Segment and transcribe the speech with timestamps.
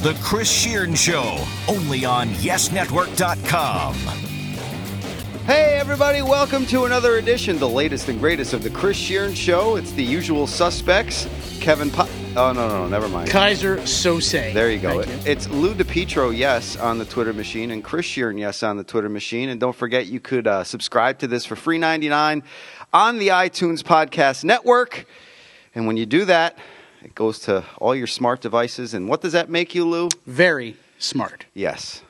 [0.00, 3.94] is The Chris Shearn Show, only on YesNetwork.com.
[5.46, 9.76] Hey, everybody, welcome to another edition, the latest and greatest of The Chris Shearn Show.
[9.76, 11.28] It's the usual suspects
[11.60, 13.28] Kevin Po- Oh, no, no, no, never mind.
[13.28, 14.54] Keyser Soze.
[14.54, 15.02] There you go.
[15.02, 15.32] Thank you.
[15.32, 19.08] It's Lou DiPietro, yes, on the Twitter machine, and Chris Shearn, yes, on the Twitter
[19.08, 19.48] machine.
[19.48, 22.44] And don't forget, you could uh, subscribe to this for free ninety nine
[22.92, 25.06] on the iTunes Podcast Network.
[25.74, 26.56] And when you do that,
[27.02, 28.94] it goes to all your smart devices.
[28.94, 30.08] And what does that make you, Lou?
[30.26, 31.46] Very smart.
[31.54, 32.02] Yes,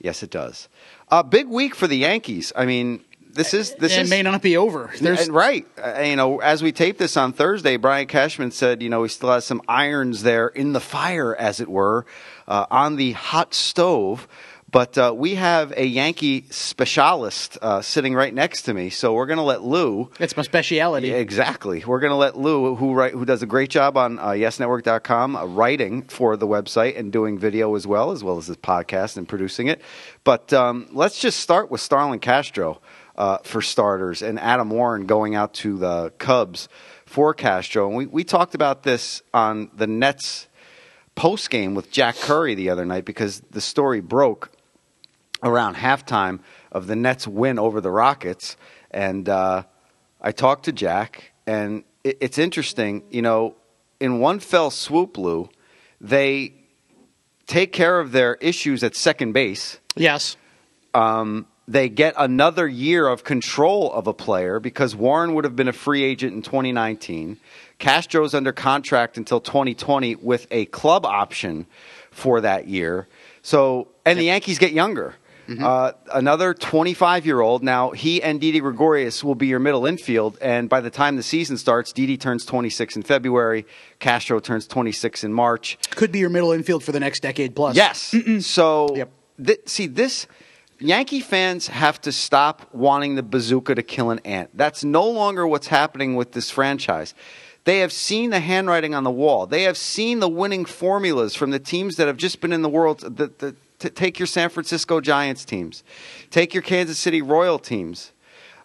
[0.00, 0.68] yes, it does.
[1.08, 2.52] A big week for the Yankees.
[2.56, 4.92] I mean, this is this it is may not be over.
[5.00, 5.66] There's and right.
[5.82, 9.08] Uh, you know, as we tape this on Thursday, Brian Cashman said, you know, he
[9.08, 12.06] still has some irons there in the fire, as it were,
[12.46, 14.28] uh, on the hot stove.
[14.74, 19.26] But uh, we have a Yankee specialist uh, sitting right next to me, so we're
[19.26, 20.10] going to let Lou.
[20.18, 21.12] it's my speciality.
[21.12, 21.84] Exactly.
[21.86, 25.36] We're going to let Lou, who write, who does a great job on uh, YesNetwork.com,
[25.36, 29.16] uh, writing for the website and doing video as well, as well as the podcast
[29.16, 29.80] and producing it.
[30.24, 32.80] But um, let's just start with Starlin Castro
[33.16, 36.68] uh, for starters, and Adam Warren going out to the Cubs
[37.06, 37.86] for Castro.
[37.86, 40.48] And we, we talked about this on the Nets
[41.14, 44.50] post game with Jack Curry the other night because the story broke
[45.42, 46.40] around halftime
[46.72, 48.56] of the Nets win over the Rockets,
[48.90, 49.64] and uh,
[50.20, 53.02] I talked to Jack, and it, it's interesting.
[53.10, 53.56] You know,
[54.00, 55.48] in one fell swoop, Lou,
[56.00, 56.54] they
[57.46, 59.78] take care of their issues at second base.
[59.96, 60.36] Yes.
[60.92, 65.68] Um, they get another year of control of a player because Warren would have been
[65.68, 67.38] a free agent in 2019.
[67.78, 71.66] Castro's under contract until 2020 with a club option
[72.10, 73.08] for that year.
[73.42, 75.14] So, and the Yankees get younger.
[75.48, 77.62] Uh, another 25 year old.
[77.62, 80.38] Now, he and Didi Gregorius will be your middle infield.
[80.40, 83.66] And by the time the season starts, Didi turns 26 in February.
[83.98, 85.78] Castro turns 26 in March.
[85.96, 87.76] Could be your middle infield for the next decade plus.
[87.76, 88.14] Yes.
[88.40, 89.10] So, Yep.
[89.42, 90.26] thi- see, this
[90.80, 94.50] Yankee fans have to stop wanting the bazooka to kill an ant.
[94.54, 97.14] That's no longer what's happening with this franchise.
[97.64, 99.46] They have seen the handwriting on the wall.
[99.46, 102.68] They have seen the winning formulas from the teams that have just been in the
[102.68, 103.00] world.
[103.00, 105.84] The, the, t- take your San Francisco Giants teams,
[106.30, 108.12] take your Kansas City Royal teams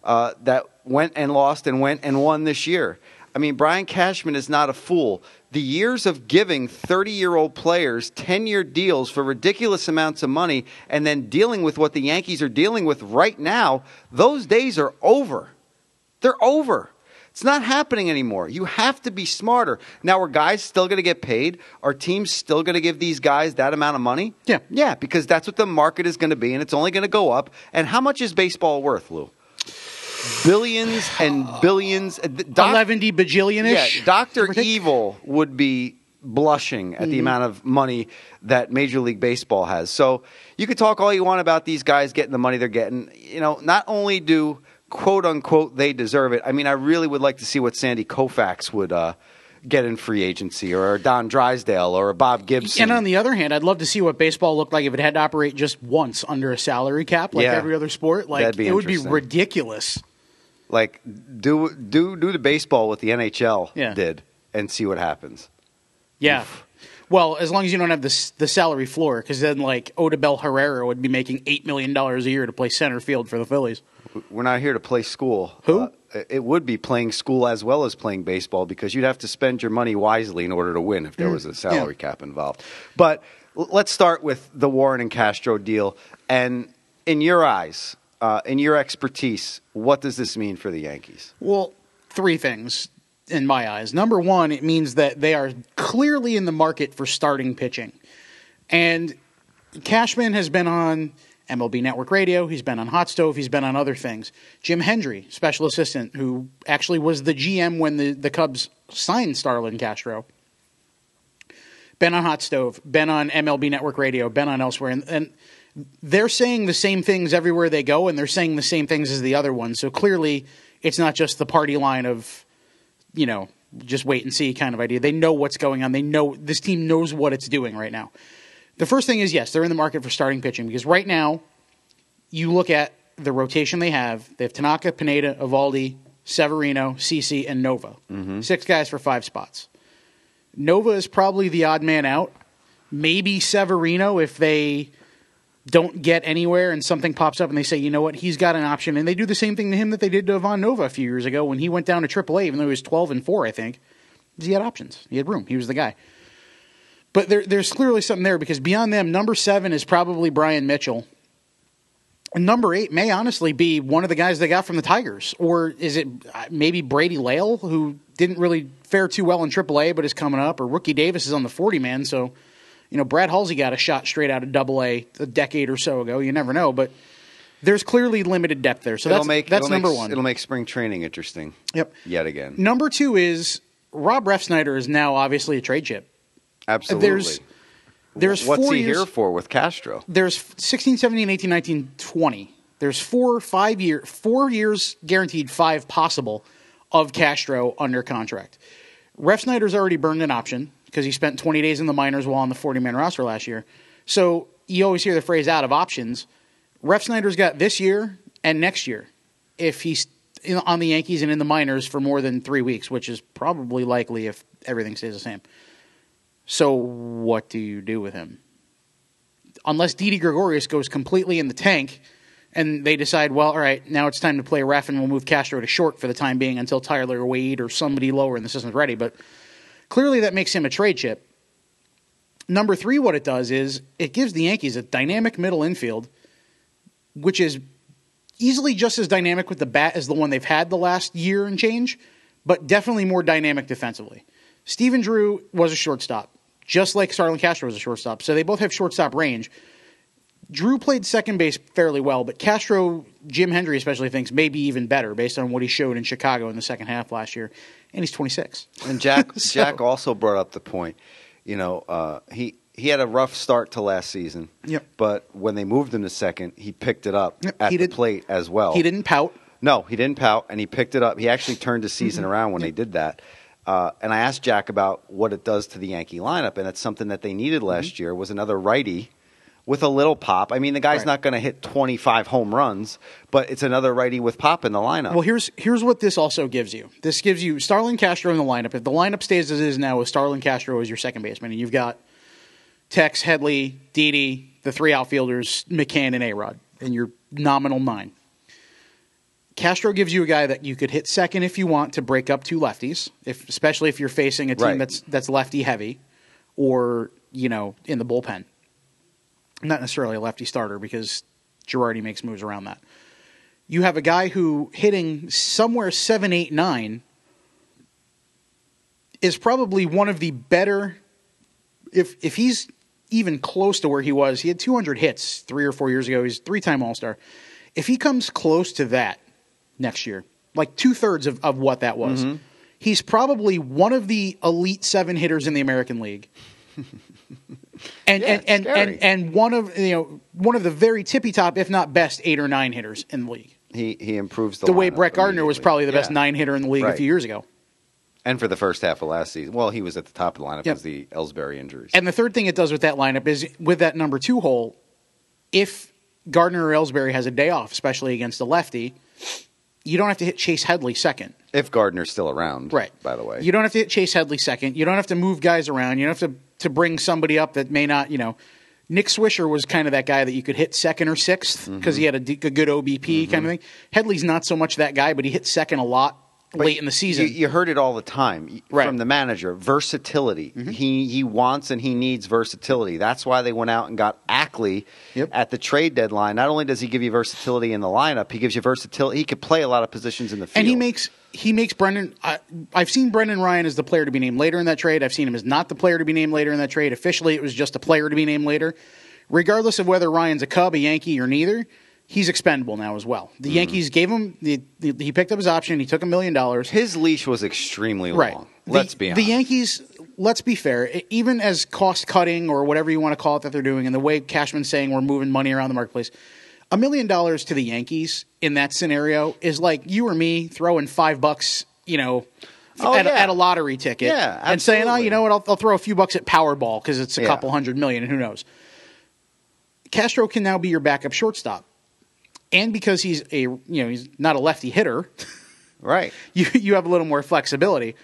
[0.03, 2.99] uh, that went and lost and went and won this year.
[3.35, 5.21] I mean, Brian Cashman is not a fool.
[5.51, 10.29] The years of giving 30 year old players 10 year deals for ridiculous amounts of
[10.29, 14.79] money and then dealing with what the Yankees are dealing with right now, those days
[14.79, 15.49] are over.
[16.21, 16.91] They're over.
[17.39, 18.49] It's not happening anymore.
[18.49, 19.79] You have to be smarter.
[20.03, 21.59] Now, are guys still going to get paid?
[21.81, 24.33] Are teams still going to give these guys that amount of money?
[24.45, 24.59] Yeah.
[24.69, 27.07] Yeah, because that's what the market is going to be, and it's only going to
[27.07, 27.49] go up.
[27.71, 29.31] And how much is baseball worth, Lou?
[30.43, 32.19] Billions and billions.
[32.19, 34.03] Uh, Doc- 11 bajillion yeah.
[34.03, 37.11] Doctor Evil would be blushing at Mm-hmm.
[37.11, 38.09] the amount of money
[38.41, 39.89] that Major League Baseball has.
[39.89, 40.23] So
[40.57, 43.09] you could talk all you want about these guys getting the money they're getting.
[43.15, 46.41] You know, not only do quote unquote they deserve it.
[46.45, 49.13] I mean, I really would like to see what Sandy Koufax would uh,
[49.67, 52.83] get in free agency, or Don Drysdale, or Bob Gibson.
[52.83, 54.99] And on the other hand, I'd love to see what baseball looked like if it
[54.99, 57.53] had to operate just once under a salary cap, like Yeah.
[57.53, 58.29] every other sport.
[58.29, 60.01] Like it would be ridiculous.
[60.69, 61.01] like
[61.39, 63.93] do do do the baseball what the NHL Yeah.
[63.93, 64.21] did,
[64.53, 65.49] and see what happens.
[66.19, 66.45] Yeah.
[67.09, 70.39] Well, as long as you don't have the the salary floor, because then like Odubel
[70.41, 73.45] Herrera would be making eight million dollars a year to play center field for the
[73.45, 73.81] Phillies.
[74.29, 75.53] We're not here to play school.
[75.63, 75.79] Who?
[75.79, 75.89] Uh,
[76.29, 79.61] it would be playing school as well as playing baseball because you'd have to spend
[79.61, 82.63] your money wisely in order to win if there was a salary cap involved.
[82.95, 83.21] But
[83.55, 85.95] let's start with the Warren and Castro deal.
[86.27, 86.73] And
[87.05, 91.33] in your eyes, uh, in your expertise, what does this mean for the Yankees?
[91.39, 91.73] Well,
[92.09, 92.89] three things
[93.27, 93.93] in my eyes.
[93.93, 97.93] Number one, it means that they are clearly in the market for starting pitching.
[98.69, 99.15] And
[99.83, 101.13] Cashman has been on
[101.49, 104.31] MLB Network Radio, he's been on Hot Stove, he's been on other things.
[104.61, 109.77] Jim Hendry, special assistant, who actually was the GM when the, the Cubs signed Starlin
[109.77, 110.25] Castro.
[111.97, 114.91] Been on Hot Stove, been on MLB Network Radio, been on elsewhere.
[114.91, 115.33] And, and
[116.01, 119.21] they're saying the same things everywhere they go, and they're saying the same things as
[119.21, 119.79] the other ones.
[119.79, 120.45] So clearly,
[120.81, 122.45] it's not just the party line of,
[123.13, 124.99] you know, just wait and see kind of idea.
[124.99, 125.91] They know what's going on.
[125.91, 128.11] They know this team knows what it's doing right now.
[128.79, 131.41] The first thing is yes, they're in the market for starting pitching because right now,
[132.31, 134.35] you look at the rotation they have.
[134.37, 137.97] They have Tanaka, Pineda, Eovaldi, Severino, CC, and Nova.
[138.09, 138.41] Mm-hmm.
[138.41, 139.67] Six guys for five spots.
[140.55, 142.31] Nova is probably the odd man out.
[142.89, 144.91] Maybe Severino if they
[145.67, 148.55] don't get anywhere and something pops up and they say, you know what, he's got
[148.55, 148.95] an option.
[148.95, 150.89] And they do the same thing to him that they did to Ivan Nova a
[150.89, 153.25] few years ago when he went down to AAA, even though he was 12 and
[153.25, 153.79] 4, I think.
[154.39, 155.05] He had options.
[155.09, 155.45] He had room.
[155.47, 155.95] He was the guy.
[157.13, 161.07] But there, there's clearly something there because beyond them, number seven is probably Bryan Mitchell.
[162.35, 165.33] And number eight may honestly be one of the guys they got from the Tigers.
[165.39, 169.95] Or is it uh, maybe Brady Lail, who didn't really fare too well in AAA
[169.95, 170.59] but is coming up?
[170.59, 172.05] Or Rookie Davis is on the 40 man.
[172.05, 172.31] So,
[172.91, 175.77] you know, Brad Halsey got a shot straight out of Double A a decade or
[175.77, 176.19] so ago.
[176.19, 176.71] You never know.
[176.71, 176.91] But
[177.63, 178.99] there's clearly limited depth there.
[178.99, 180.11] So it'll that's, make that's it'll number make, one.
[180.11, 181.55] It'll make spring training interesting.
[181.73, 181.91] Yep.
[182.05, 182.55] Yet again.
[182.59, 186.07] Number two is Rob Refsnyder is now obviously a trade chip.
[186.69, 187.09] Absolutely.
[187.09, 187.39] There's
[188.15, 190.03] there's What's four he years, here for with Castro?
[190.07, 192.53] There's 16, 17, 18, 19, 20.
[192.79, 196.43] There's four, five year, four years guaranteed, five possible
[196.91, 198.57] of Castro under contract.
[199.19, 202.49] Refsnyder's already burned an option because he spent 20 days in the minors while on
[202.49, 203.65] the 40 man roster last year.
[204.05, 206.25] So you always hear the phrase out of options.
[206.83, 209.07] Refsnyder's got this year and next year
[209.57, 210.07] if he's
[210.43, 213.21] in, on the Yankees and in the minors for more than three weeks, which is
[213.21, 215.41] probably likely if everything stays the same.
[216.51, 218.39] So what do you do with him?
[219.65, 222.01] Unless Didi Gregorius goes completely in the tank
[222.53, 225.25] and they decide, well, all right, now it's time to play ref and we'll move
[225.25, 228.49] Castro to short for the time being until Tyler Wade or somebody lower in the
[228.49, 228.95] system's ready.
[228.95, 229.13] But
[229.89, 231.23] clearly that makes him a trade chip.
[232.47, 236.09] Number three, what it does is it gives the Yankees a dynamic middle infield,
[237.13, 237.59] which is
[238.39, 241.45] easily just as dynamic with the bat as the one they've had the last year
[241.45, 241.99] and change,
[242.43, 244.25] but definitely more dynamic defensively.
[244.65, 246.35] Stephen Drew was a shortstop,
[246.69, 248.21] just like Starlin Castro was a shortstop.
[248.21, 249.49] So they both have shortstop range.
[250.51, 255.13] Drew played second base fairly well, but Castro, Jim Hendry especially thinks maybe even better
[255.15, 257.51] based on what he showed in Chicago in the second half last year,
[257.93, 258.67] and he's 26.
[258.87, 260.95] And Jack So- Jack also brought up the point.
[261.43, 264.49] You know, uh, he he had a rough start to last season.
[264.65, 264.85] Yep.
[264.97, 267.87] But when they moved him to second, he picked it up Yep, at he the
[267.87, 268.73] did- plate as well.
[268.73, 269.35] He didn't pout.
[269.61, 271.19] No, he didn't pout, and he picked it up.
[271.19, 273.21] He actually turned the season around when they did that.
[273.69, 276.79] Uh, and I asked Jack about what it does to the Yankee lineup, and it's
[276.79, 278.01] something that they needed last Mm-hmm.
[278.03, 279.11] year was another righty
[279.67, 280.51] with a little pop.
[280.51, 281.05] I mean, the guy's Right.
[281.05, 282.97] not going to hit 25 home runs,
[283.29, 285.11] but it's another righty with pop in the lineup.
[285.11, 286.89] Well, here's here's what this also gives you.
[287.03, 288.73] This gives you Starlin Castro in the lineup.
[288.73, 291.59] If the lineup stays as is now with Starlin Castro as your second baseman, and
[291.59, 291.99] you've got
[292.89, 298.13] Tex, Headley, Didi, the three outfielders, McCann, and Arod, and your nominal nine.
[299.59, 302.29] Castro gives you a guy that you could hit second if you want to break
[302.29, 304.77] up two lefties, if especially if you're facing a team Right.
[304.77, 305.99] that's that's lefty heavy,
[306.55, 308.45] or you know in the bullpen.
[309.61, 311.23] Not necessarily a lefty starter because
[311.67, 312.79] Girardi makes moves around that
[313.69, 317.03] you have a guy who hitting somewhere seven, eight, nine
[319.21, 320.97] is probably one of the better.
[321.93, 322.67] If if he's
[323.11, 326.23] even close to where he was, he had 200 hits three or four years ago.
[326.23, 327.17] He's three time All Star.
[327.75, 329.19] If he comes close to that
[329.79, 330.23] next year,
[330.55, 332.35] like two thirds of, of what that was, mm-hmm.
[332.77, 336.29] he's probably one of the elite seven hitters in the American League.
[338.07, 341.31] And, Yeah, and, and, and and one of you know one of the very tippy
[341.31, 343.57] top, if not best, eight or nine hitters in the league.
[343.73, 346.63] he he improves the The way Brett Gardner was probably the best nine hitter in
[346.63, 347.45] the league a few years ago.
[348.25, 350.43] And for the first half of last season, well, he was at the top of
[350.43, 350.63] the lineup Yep.
[350.65, 351.91] because the Ellsbury injuries.
[351.93, 354.75] And the third thing it does with that lineup is with that number two hole,
[355.53, 355.93] if
[356.29, 358.93] Gardner or Ellsbury has a day off, especially against a lefty,
[359.89, 361.33] you don't have to hit Chase Headley second.
[361.53, 362.91] if Gardner's still around, Right.
[363.03, 364.77] By the way, You don't have to hit Chase Headley second.
[364.77, 365.97] You don't have to move guys around.
[365.99, 368.37] You don't have to, to bring somebody up that may not, you know.
[368.91, 371.95] Nick Swisher was kind of that guy that you could hit second or 6th because
[371.95, 371.99] Mm-hmm.
[371.99, 373.59] he had a, d- a good OBP kind of thing.
[373.93, 376.17] Headley's not so much that guy, but he hit second a lot
[376.51, 377.27] But late in the season.
[377.27, 378.61] You, you heard it all the time Right.
[378.83, 378.89] Mm-hmm.
[378.89, 379.53] from the manager.
[379.53, 380.51] Versatility.
[380.71, 382.97] He he wants and he needs versatility.
[382.97, 385.29] That's why they went out and got Ackley Yep.
[385.31, 386.35] at the trade deadline.
[386.35, 389.19] Not only does he give you versatility in the lineup, he gives you versatility.
[389.19, 390.61] He could play a lot of positions in the field.
[390.61, 392.15] and he makes he makes Brendan.
[392.23, 392.39] I,
[392.73, 395.03] I've seen Brendan Ryan as the player to be named later in that trade.
[395.03, 396.91] I've seen him as not the player to be named later in that trade.
[396.93, 398.73] Officially, it was just a player to be named later.
[399.29, 401.67] Regardless of whether Ryan's a Cub, a Yankee, or neither,
[402.11, 403.27] he's expendable now as well.
[403.33, 403.43] Mm-hmm.
[403.43, 405.79] The Yankees gave him the, the he picked up his option.
[405.79, 406.69] He took a million dollars.
[406.69, 408.47] his leash was extremely long.
[408.65, 409.15] The- Let's be honest.
[409.25, 409.81] The Yankees,
[410.17, 413.51] let's be fair, even as cost cutting or whatever you want to call it that
[413.51, 416.09] they're doing, and the way Cashman's saying we're moving money around the marketplace,
[416.71, 420.87] a million dollars to the Yankees in that scenario is like you or me throwing
[420.87, 422.25] five bucks, you know,
[422.81, 423.15] Oh, at, a- yeah.
[423.15, 425.79] at a lottery ticket, Yeah, and saying, oh, you know what, I'll, I'll throw a
[425.79, 427.27] few bucks at Powerball because it's a Yeah.
[427.27, 428.45] couple hundred million, and who knows.
[429.91, 431.65] Castro can now be your backup shortstop.
[432.51, 435.09] And because he's a you know he's not a lefty hitter,
[435.81, 436.13] right.
[436.33, 437.95] you you have a little more flexibility.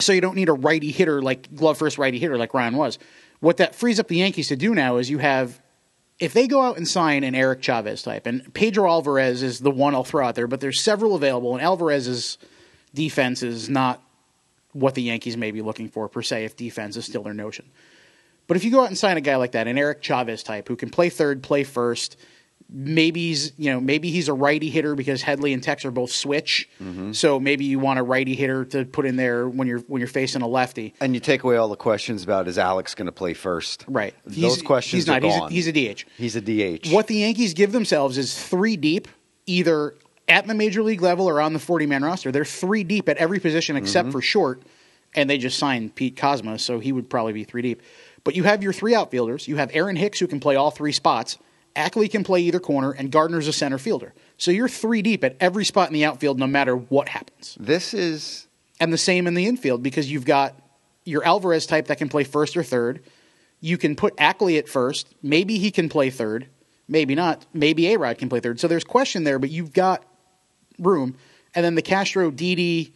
[0.00, 2.98] So you don't need a righty hitter like glove first righty hitter like Ryan was.
[3.40, 5.60] What that frees up the Yankees to do now is you have
[6.18, 9.70] if they go out and sign an Eric Chavez type, and Pedro Alvarez is the
[9.70, 12.38] one I'll throw out there, but there's several available, and Alvarez's
[12.94, 14.00] defense is not
[14.72, 17.64] what the Yankees may be looking for per se if defense is still their notion.
[18.46, 20.68] But if you go out and sign a guy like that, an Eric Chavez type
[20.68, 22.16] who can play third, play first,
[22.70, 26.10] maybe he's you know maybe he's a righty hitter because Headley and Tex are both
[26.10, 27.12] switch, Mm-hmm.
[27.12, 30.08] so maybe you want a righty hitter to put in there when you're when you're
[30.08, 30.94] facing a lefty.
[31.00, 33.84] And you take away all the questions about is Alex going to play first?
[33.88, 34.14] Right.
[34.24, 35.22] Those He's- questions he's not.
[35.24, 36.04] are He's a- he's a DH.
[36.16, 36.92] He's a DH.
[36.92, 39.08] What the Yankees give themselves is three deep,
[39.46, 39.94] either
[40.28, 42.32] at the major league level or on the 40 man roster.
[42.32, 44.62] They're three deep at every position except for short,
[45.14, 47.82] and they just signed Pete Kozma, so he would probably be three deep.
[48.24, 49.46] But you have your three outfielders.
[49.48, 51.36] You have Aaron Hicks, who can play all three spots.
[51.76, 54.14] Ackley can play either corner, and Gardner's a center fielder.
[54.38, 57.56] So you're three deep at every spot in the outfield, no matter what happens.
[57.58, 58.46] This is
[58.80, 60.54] And the same in the infield because you've got
[61.04, 63.02] your Alvarez type that can play first or third.
[63.60, 65.08] You can put Ackley at first.
[65.22, 66.48] Maybe he can play third.
[66.88, 67.46] Maybe not.
[67.52, 68.60] Maybe A Rod can play third.
[68.60, 70.04] So there's question there, but you've got
[70.78, 71.16] room.
[71.54, 72.92] And then the Castro Didi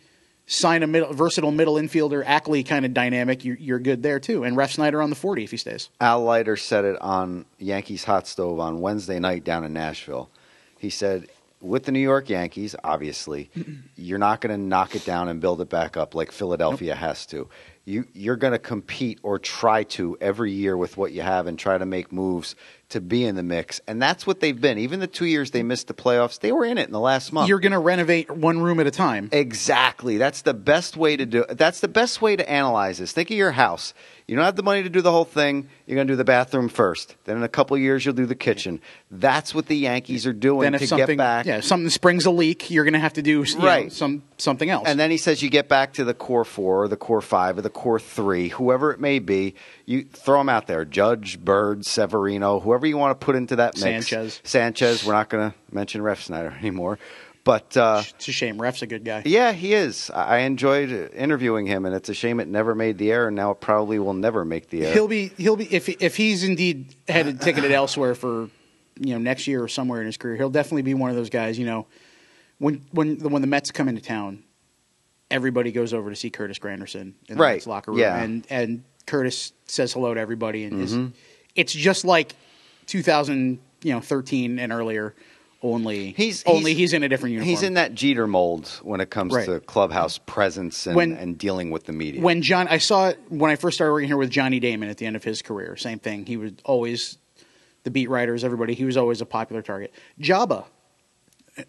[0.48, 3.44] sign a middle, versatile middle infielder, Ackley kind of dynamic.
[3.44, 4.42] You're, you're good there too.
[4.42, 5.90] And Refsnyder on the 40 if he stays.
[6.00, 10.30] Al Leiter said it on Yankees Hot Stove on Wednesday night down in Nashville.
[10.78, 11.28] He said,
[11.60, 13.80] with the New York Yankees, obviously, mm-hmm.
[13.96, 17.26] you're not going to knock it down and build it back up like Philadelphia has
[17.26, 17.48] to.
[17.84, 21.58] You, you're going to compete or try to every year with what you have and
[21.58, 22.54] try to make moves
[22.90, 23.80] to be in the mix.
[23.86, 24.78] And that's what they've been.
[24.78, 27.32] Even the two years they missed the playoffs, they were in it in the last
[27.32, 27.48] month.
[27.48, 29.28] You're going to renovate one room at a time.
[29.32, 30.16] Exactly.
[30.16, 31.42] That's the best way to do.
[31.42, 31.58] it.
[31.58, 33.12] That's the best way to analyze this.
[33.12, 33.92] Think of your house.
[34.28, 35.70] You don't have the money to do the whole thing.
[35.86, 37.16] You're going to do the bathroom first.
[37.24, 38.78] Then in a couple of years, you'll do the kitchen.
[39.10, 41.46] That's what the Yankees are doing Then if to something, get back.
[41.46, 43.90] yeah, something springs a leak, you're going to have to do you know, Right.
[43.90, 44.86] some something else.
[44.86, 47.56] And then he says you get back to the core four, or the core five,
[47.56, 49.54] or the core three, whoever it may be.
[49.86, 53.76] You throw them out there: Judge, Bird, Severino, whoever you want to put into that
[53.76, 54.08] mix.
[54.08, 54.40] Sanchez.
[54.44, 55.04] Sanchez.
[55.06, 56.98] We're not going to mention Refsnyder anymore,
[57.44, 57.76] but.
[57.76, 58.60] Uh, it's a shame.
[58.60, 59.22] Ref's a good guy.
[59.24, 60.10] Yeah, he is.
[60.10, 63.50] I enjoyed interviewing him, and it's a shame it never made the air, and now
[63.52, 64.92] it probably will never make the air.
[64.92, 68.48] He'll be he'll be if if he's indeed headed ticketed elsewhere for
[69.00, 71.30] you know next year or somewhere in his career, he'll definitely be one of those
[71.30, 71.58] guys.
[71.58, 71.86] You know,
[72.58, 74.42] when when the, when the Mets come into town,
[75.30, 78.16] everybody goes over to see Curtis Granderson in the Right, Mets locker room, yeah.
[78.16, 78.24] Mm-hmm.
[78.24, 80.96] and and Curtis says hello to everybody, and is,
[81.54, 82.34] it's just like
[82.86, 85.14] 2000 you know 13 and earlier.
[85.60, 87.48] Only He's only he's, in a different uniform.
[87.50, 89.44] He's in that Jeter mold when it comes Right.
[89.46, 92.20] to clubhouse presence and, When- and dealing with the media.
[92.20, 94.98] when John, I saw it when I first started working here with Johnny Damon at
[94.98, 95.76] the end of his career.
[95.76, 96.26] Same thing.
[96.26, 97.18] He was always
[97.82, 98.74] the beat writers, everybody.
[98.74, 99.92] He was always a popular target.
[100.20, 100.64] Jabba,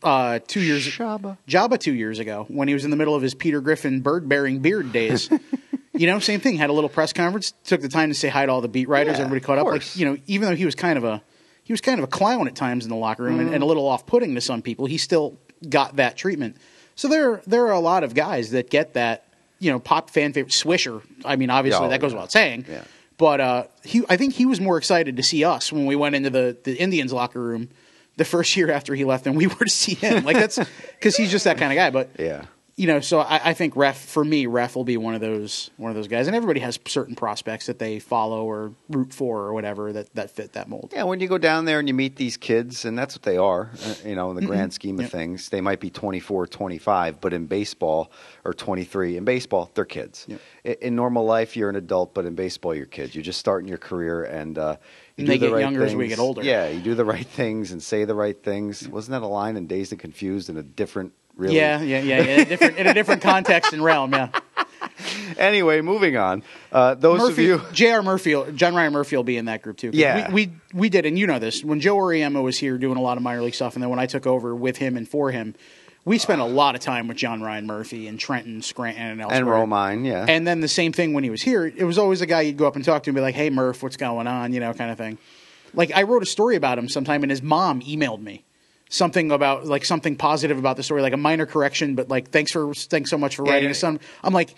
[0.04, 1.38] uh, two years Jabba.
[1.48, 4.30] Jabba two years ago when he was in the middle of his Peter Griffin bird
[4.30, 5.30] bearing beard days.
[5.94, 6.58] you know, same thing.
[6.58, 7.54] Had a little press conference.
[7.64, 9.18] Took the time to say hi to all the beat writers.
[9.18, 9.66] Yeah, everybody caught up.
[9.66, 11.24] Like you know, even though he was kind of a
[11.70, 13.66] he was kind of a clown at times in the locker room and, and a
[13.68, 15.38] little off putting to some people, he still
[15.70, 16.58] got that treatment.
[16.96, 19.26] So there there are a lot of guys that get that
[19.60, 21.04] you know pop fan favorite Swisher.
[21.24, 22.18] I mean, obviously Oh, that goes yeah.
[22.18, 22.66] without saying.
[22.68, 22.84] Yeah.
[23.20, 26.16] But uh, he, I think he was more excited to see us when we went
[26.16, 27.70] into the, the Indians locker room
[28.18, 30.24] the first year after he left than we were to see him.
[30.26, 30.58] Like that's
[30.96, 31.92] because he's just that kind of guy.
[31.92, 32.46] But yeah.
[32.80, 35.70] You know, so I, I think ref for me, ref will be one of those
[35.76, 39.40] one of those guys, and everybody has certain prospects that they follow or root for
[39.42, 40.92] or whatever that that fit that mold.
[40.96, 43.36] Yeah, when you go down there and you meet these kids, and that's what they
[43.36, 45.12] are, uh, you know, in the grand scheme of Yep.
[45.12, 48.12] things, they might be 24, 25, but in baseball,
[48.46, 50.26] or 23, in baseball, they're kids.
[50.30, 50.40] Yep.
[50.66, 53.14] I- In normal life, you're an adult, but in baseball, you're kids.
[53.14, 54.78] You're just starting your career, and uh,
[55.18, 56.44] you And do they the get right younger as we get older.
[56.44, 58.88] Yeah, you do the right things and say the right things.
[58.88, 61.56] Wasn't that a line in Dazed and Confused in a different, really?
[61.56, 62.18] Yeah, yeah, yeah.
[62.20, 64.14] In a different, in a different context and realm.
[64.14, 64.30] Yeah.
[65.38, 66.44] Anyway, moving on.
[66.72, 67.72] Uh, those Murphy, of you.
[67.72, 68.04] J.R.
[68.04, 69.92] Murphy, John Ryan Murphy will be in that group too.
[69.94, 70.30] Yeah.
[70.32, 71.64] we, we we did, and you know this.
[71.64, 74.00] When Joe Auriemma was here doing a lot of minor league stuff, and then when
[74.00, 75.56] I took over with him and for him,
[76.06, 79.40] we spent a lot of time with John Ryan Murphy and Trenton, Scranton, and elsewhere.
[79.40, 80.26] And Romine, yeah.
[80.28, 81.66] And then the same thing when he was here.
[81.66, 83.50] It was always a guy you'd go up and talk to and be like, "Hey,
[83.50, 85.18] Murph, what's going on?" You know, kind of thing.
[85.74, 88.44] Like I wrote a story about him sometime, and his mom emailed me
[88.90, 92.52] something about like something positive about the story, like a minor correction, but like thanks
[92.52, 93.70] for thanks so much for Yeah, writing yeah.
[93.70, 94.00] his son.
[94.24, 94.56] I'm like,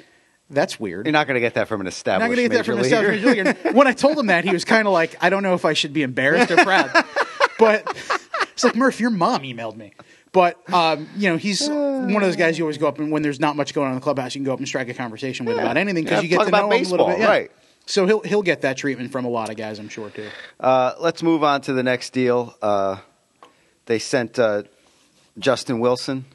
[0.50, 1.06] that's weird.
[1.06, 2.80] You're not going to get that from an established not going to get that from
[2.80, 3.44] a major South leaguer.
[3.64, 5.64] Major when I told him that, he was kind of like, I don't know if
[5.66, 6.92] I should be embarrassed or proud.
[7.60, 7.96] but
[8.54, 9.94] it's like, Murph, your mom emailed me.
[10.34, 13.22] But, um, you know, he's one of those guys you always go up and when
[13.22, 14.94] there's not much going on in the clubhouse, you can go up and strike a
[14.94, 15.64] conversation with Yeah.
[15.64, 17.20] about anything because Yeah, you get to know him a little bit.
[17.20, 17.28] Yeah.
[17.28, 17.52] right.
[17.86, 20.30] So he'll he'll get that treatment from a lot of guys, I'm sure too.
[20.60, 22.56] Uh, let's move on to the next deal.
[22.62, 22.98] Uh,
[23.86, 24.64] they sent uh,
[25.40, 26.26] Justin Wilson.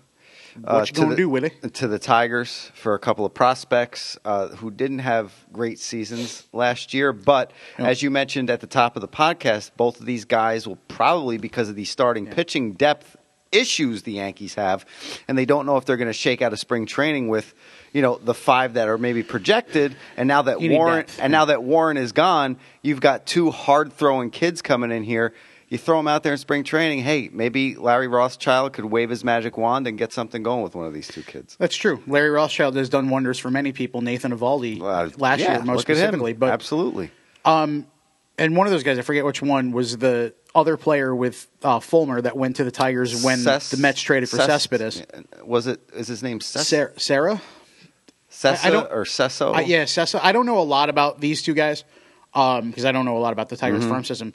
[0.65, 1.51] uh, What you to gonna the- do, Willie?
[1.75, 6.95] To the Tigers for a couple of prospects uh, who didn't have great seasons last
[6.95, 7.13] year.
[7.13, 7.85] But No.
[7.87, 11.39] as you mentioned at the top of the podcast, both of these guys will probably,
[11.39, 13.17] because of the starting pitching depth
[13.53, 14.85] issues the Yankees have,
[15.29, 17.55] and they don't know if they're going to shake out a spring training with,
[17.93, 19.95] you know, the five that are maybe projected.
[20.17, 21.19] And now that Warren depth.
[21.23, 25.33] and now that Warren is gone, you've got two hard throwing kids coming in here.
[25.69, 27.01] You throw them out there in spring training.
[27.01, 30.87] Hey, maybe Larry Rothschild could wave his magic wand and get something going with one
[30.87, 31.57] of these two kids.
[31.59, 32.01] That's true.
[32.07, 34.01] Larry Rothschild has done wonders for many people.
[34.01, 35.97] Nathan Eovaldi Uh, last yeah, year, most him.
[35.97, 36.35] specifically.
[36.35, 37.11] But absolutely.
[37.45, 37.85] and
[38.39, 42.21] one of those guys, I forget which one, was the other player with uh, Fulmer
[42.21, 45.03] that went to the Tigers when Ces- the Mets traded for Ces- Cespedes.
[45.45, 45.81] Was it?
[45.95, 47.43] Is his name Ces- Sarah, Sarah?
[48.31, 49.57] Cessa I- I don't- or Cesso?
[49.57, 50.21] Uh, yeah, Cessa.
[50.23, 51.85] I don't know a lot about these two guys
[52.33, 53.89] because I don't know a lot about the Tigers Mm-hmm.
[53.91, 54.33] farm system.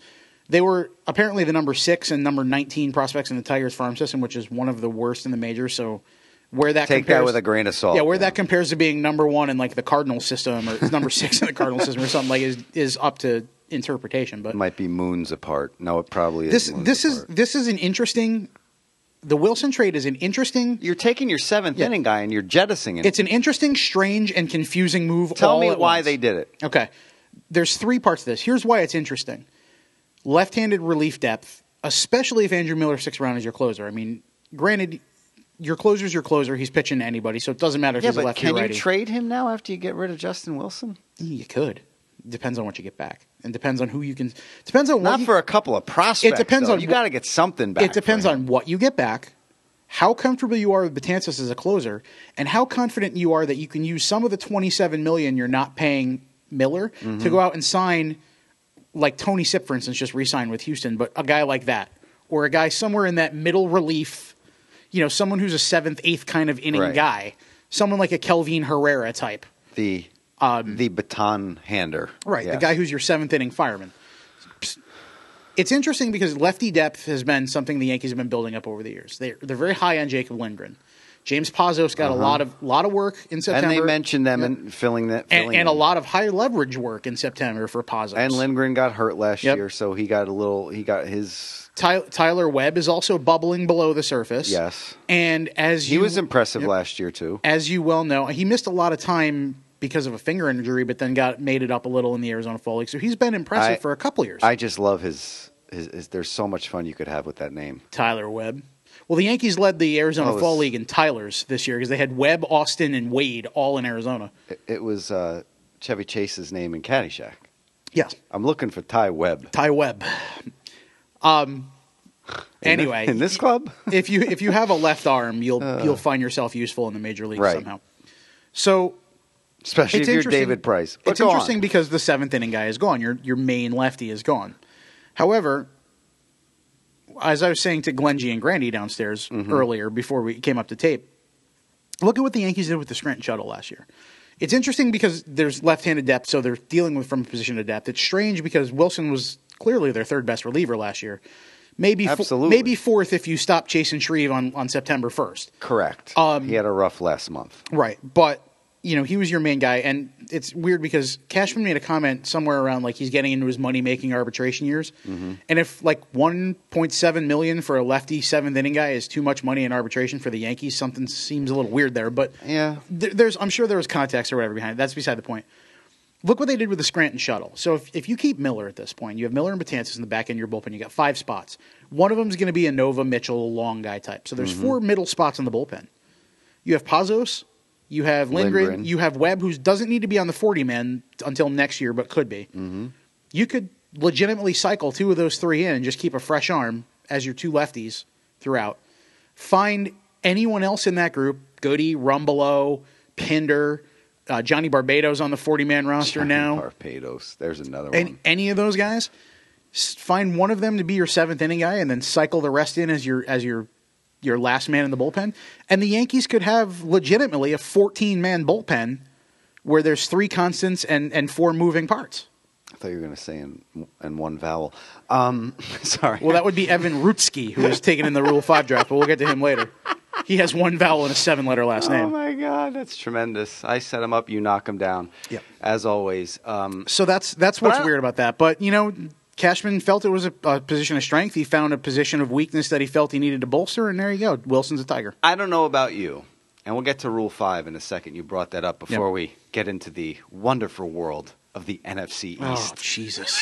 [0.49, 4.19] They were apparently the number six and number nineteen prospects in the Tigers farm system,
[4.21, 5.73] which is one of the worst in the majors.
[5.73, 6.01] So
[6.49, 8.19] where that Take that compares, with a grain of salt, Yeah, where yeah.
[8.21, 11.47] that compares to being number one in like the Cardinal system or number six in
[11.47, 14.41] the Cardinal system or something like is is up to interpretation.
[14.41, 15.73] But It might be moons apart.
[15.79, 16.51] No, it probably is.
[16.51, 18.49] this this is this is an interesting.
[19.23, 20.79] The Wilson trade is an interesting.
[20.81, 21.85] You're taking your seventh Yeah.
[21.85, 23.05] inning guy and you're jettisoning him.
[23.05, 25.33] It's an interesting, strange, and confusing move.
[25.35, 26.05] Tell me why once.
[26.05, 26.49] they did it.
[26.63, 26.89] Okay.
[27.51, 28.41] There's three parts to this.
[28.41, 29.45] Here's why it's interesting.
[30.23, 33.87] Left-handed relief depth, especially if Andrew Miller sticks around as your closer.
[33.87, 34.21] I mean,
[34.55, 34.99] granted,
[35.57, 36.55] your closer's your closer.
[36.55, 38.55] He's pitching to anybody, so it doesn't matter if Yeah, he's a but lefty can
[38.57, 40.97] you trade him now after you get rid of Justin Wilson?
[41.17, 41.81] you could.
[42.29, 44.31] Depends on what you get back, and depends on who you can.
[44.65, 46.33] Depends on what Not you, for a couple of prospects.
[46.33, 46.75] It depends though.
[46.75, 47.83] on you got to get something back.
[47.83, 49.33] It depends on what you get back,
[49.87, 52.03] how comfortable you are with Betances as a closer,
[52.37, 55.47] and how confident you are that you can use some of the 27 million you're
[55.47, 57.17] not paying Miller Mm-hmm.
[57.19, 58.17] to go out and sign,
[58.93, 61.89] like Tony Sipp, for instance, just re-signed with Houston, but a guy like that,
[62.29, 64.35] or a guy somewhere in that middle relief,
[64.91, 66.93] you know, someone who's a seventh, eighth kind of inning Right.
[66.95, 67.33] guy,
[67.69, 69.45] someone like a Kelvin Herrera type,
[69.75, 70.05] the
[70.65, 72.09] the baton hander.
[72.25, 73.93] Um, Right, the guy who's your seventh inning fireman.
[75.57, 78.83] It's interesting because lefty depth has been something the Yankees have been building up over
[78.83, 79.17] the years.
[79.19, 80.77] They're they're very high on Jacob Lindgren.
[81.23, 83.73] James Pazos got a lot of lot of work in September, Uh-huh.
[83.79, 86.77] and they mentioned them in filling that, and, filling and a lot of high leverage
[86.77, 88.15] work in September for Pazos.
[88.17, 89.55] And Lindgren got hurt last Yep.
[89.57, 90.69] year, so he got a little.
[90.69, 91.69] He got his.
[91.75, 94.49] Ty- Tyler Webb is also bubbling below the surface.
[94.51, 94.95] Yes.
[95.07, 96.69] and as He you, was impressive Yep.
[96.69, 97.39] last year too.
[97.43, 100.83] as you well know, he missed a lot of time because of a finger injury,
[100.83, 102.89] but then got made it up a little in the Arizona Fall League.
[102.89, 104.43] So he's been impressive I- for a couple years.
[104.43, 106.07] I just love his, his, his.
[106.09, 107.81] There's so much fun you could have with that name.
[107.89, 108.61] Tyler Webb.
[109.11, 111.97] Well, the Yankees led the Arizona Oh, Fall League in Tylers this year because they
[111.97, 114.31] had Webb, Austin, and Wade all in Arizona.
[114.47, 115.43] It, it was uh,
[115.81, 117.33] Chevy Chase's name in Caddyshack.
[117.91, 119.51] Yes, I'm looking for Ty Webb.
[119.51, 120.05] Ty Webb.
[121.21, 121.73] Um.
[122.63, 126.21] Anyway, in this club, if you if you have a left arm, you'll you'll find
[126.21, 127.55] yourself useful in the major leagues Right.
[127.55, 127.81] somehow.
[128.53, 128.95] So
[129.61, 130.39] especially if you're interesting.
[130.39, 130.97] David Price.
[131.03, 131.31] But it's go on.
[131.33, 133.01] interesting because the seventh inning guy is gone.
[133.01, 134.55] Your your main lefty is gone.
[135.15, 135.67] However,
[137.21, 139.51] as I was saying to Glenn G and Grandy downstairs Mm-hmm.
[139.53, 141.07] earlier before we came up to tape,
[142.01, 143.87] look at what the Yankees did with the Scranton Shuttle last year.
[144.39, 147.87] It's interesting because there's left-handed depth, so they're dealing with from a position of depth.
[147.87, 151.21] It's strange because Wilson was clearly their third best reliever last year.
[151.77, 152.49] Maybe fo- Absolutely.
[152.49, 155.51] maybe fourth if you stop Chasen Shreve on, on September first.
[155.59, 156.13] Correct.
[156.17, 157.61] Um, he had a rough last month.
[157.71, 157.97] Right.
[158.03, 158.45] But,
[158.83, 159.77] you know, he was your main guy.
[159.77, 163.59] And it's weird because Cashman made a comment somewhere around like he's getting into his
[163.59, 164.91] money making arbitration years.
[165.07, 165.33] Mm-hmm.
[165.49, 169.65] And if like 1.7 million for a lefty seventh inning guy is too much money
[169.65, 172.09] in arbitration for the Yankees, something seems a little weird there.
[172.09, 172.77] But Yeah.
[172.89, 174.77] there, there's, I'm sure there was context or whatever behind it.
[174.77, 175.45] That's beside the point.
[176.23, 177.51] Look what they did with the Scranton shuttle.
[177.55, 180.01] So if, if you keep Miller at this point, you have Miller and Betances in
[180.01, 180.71] the back end of your bullpen.
[180.71, 181.57] You got five spots.
[181.89, 184.27] One of them is going to be a Nova Mitchell long guy type.
[184.27, 185.87] So there's four middle spots in the bullpen.
[186.63, 187.43] You have Pazos,
[187.91, 188.85] you have Lindgren, Lindgren.
[188.85, 191.91] you have Webb, who doesn't need to be on the 40 man until next year,
[191.93, 192.45] but could be.
[192.55, 192.87] Mm-hmm.
[193.33, 196.85] You could legitimately cycle two of those three in and just keep a fresh arm
[197.09, 198.05] as your two lefties
[198.39, 198.77] throughout.
[199.35, 199.91] Find
[200.23, 202.81] anyone else in that group, Goody, Rumbelow,
[203.17, 203.83] Pinder,
[204.29, 206.61] uh, Johnny Barbato on the 40 man roster now.
[206.61, 207.37] Barbato.
[207.37, 208.19] There's another And one.
[208.23, 209.09] any of those guys,
[209.73, 212.77] find one of them to be your seventh inning guy, and then cycle the rest
[212.77, 213.67] in as your as your
[214.21, 215.33] your last man in the bullpen.
[215.69, 218.99] And the Yankees could have legitimately a 14 man bullpen
[219.63, 222.27] where there's three constants and and four moving parts.
[222.73, 223.63] I thought you were going to say in,
[224.01, 224.73] in one vowel.
[225.09, 225.53] Um,
[225.83, 226.19] sorry.
[226.21, 228.95] Well, that would be Evan Rutckyj, who was taken in the Rule Five draft, but
[228.95, 229.69] we'll get to him later.
[230.25, 232.05] He has one vowel and a seven letter last name.
[232.05, 233.63] Oh my God, that's tremendous!
[233.63, 235.09] I set him up, you knock him down.
[235.29, 235.43] Yep.
[235.61, 236.39] As always.
[236.45, 238.37] Um, So that's that's what's weird about that.
[238.37, 238.93] But you know,
[239.41, 241.33] Cashman felt it was a, a position of strength.
[241.33, 244.11] He found a position of weakness that he felt he needed to bolster, and there
[244.11, 244.39] you go.
[244.45, 245.15] Wilson's a tiger.
[245.23, 246.25] I don't know about you,
[246.63, 248.13] and we'll get to Rule Five in a second.
[248.13, 249.13] You brought that up before Yep.
[249.13, 252.41] we get into the wonderful world of the NFC East.
[252.43, 253.41] Oh Jesus!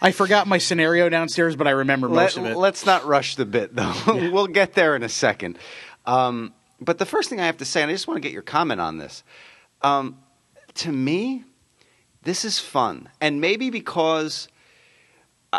[0.00, 2.56] I forgot my scenario downstairs, but I remember most Let, of it.
[2.56, 3.94] Let's not rush the bit, though.
[4.06, 5.58] we'll get there in a second.
[6.04, 8.32] Um, but the first thing I have to say, and I just want to get
[8.32, 9.24] your comment on this.
[9.82, 10.18] Um,
[10.74, 11.42] to me,
[12.22, 14.46] this is fun, and maybe because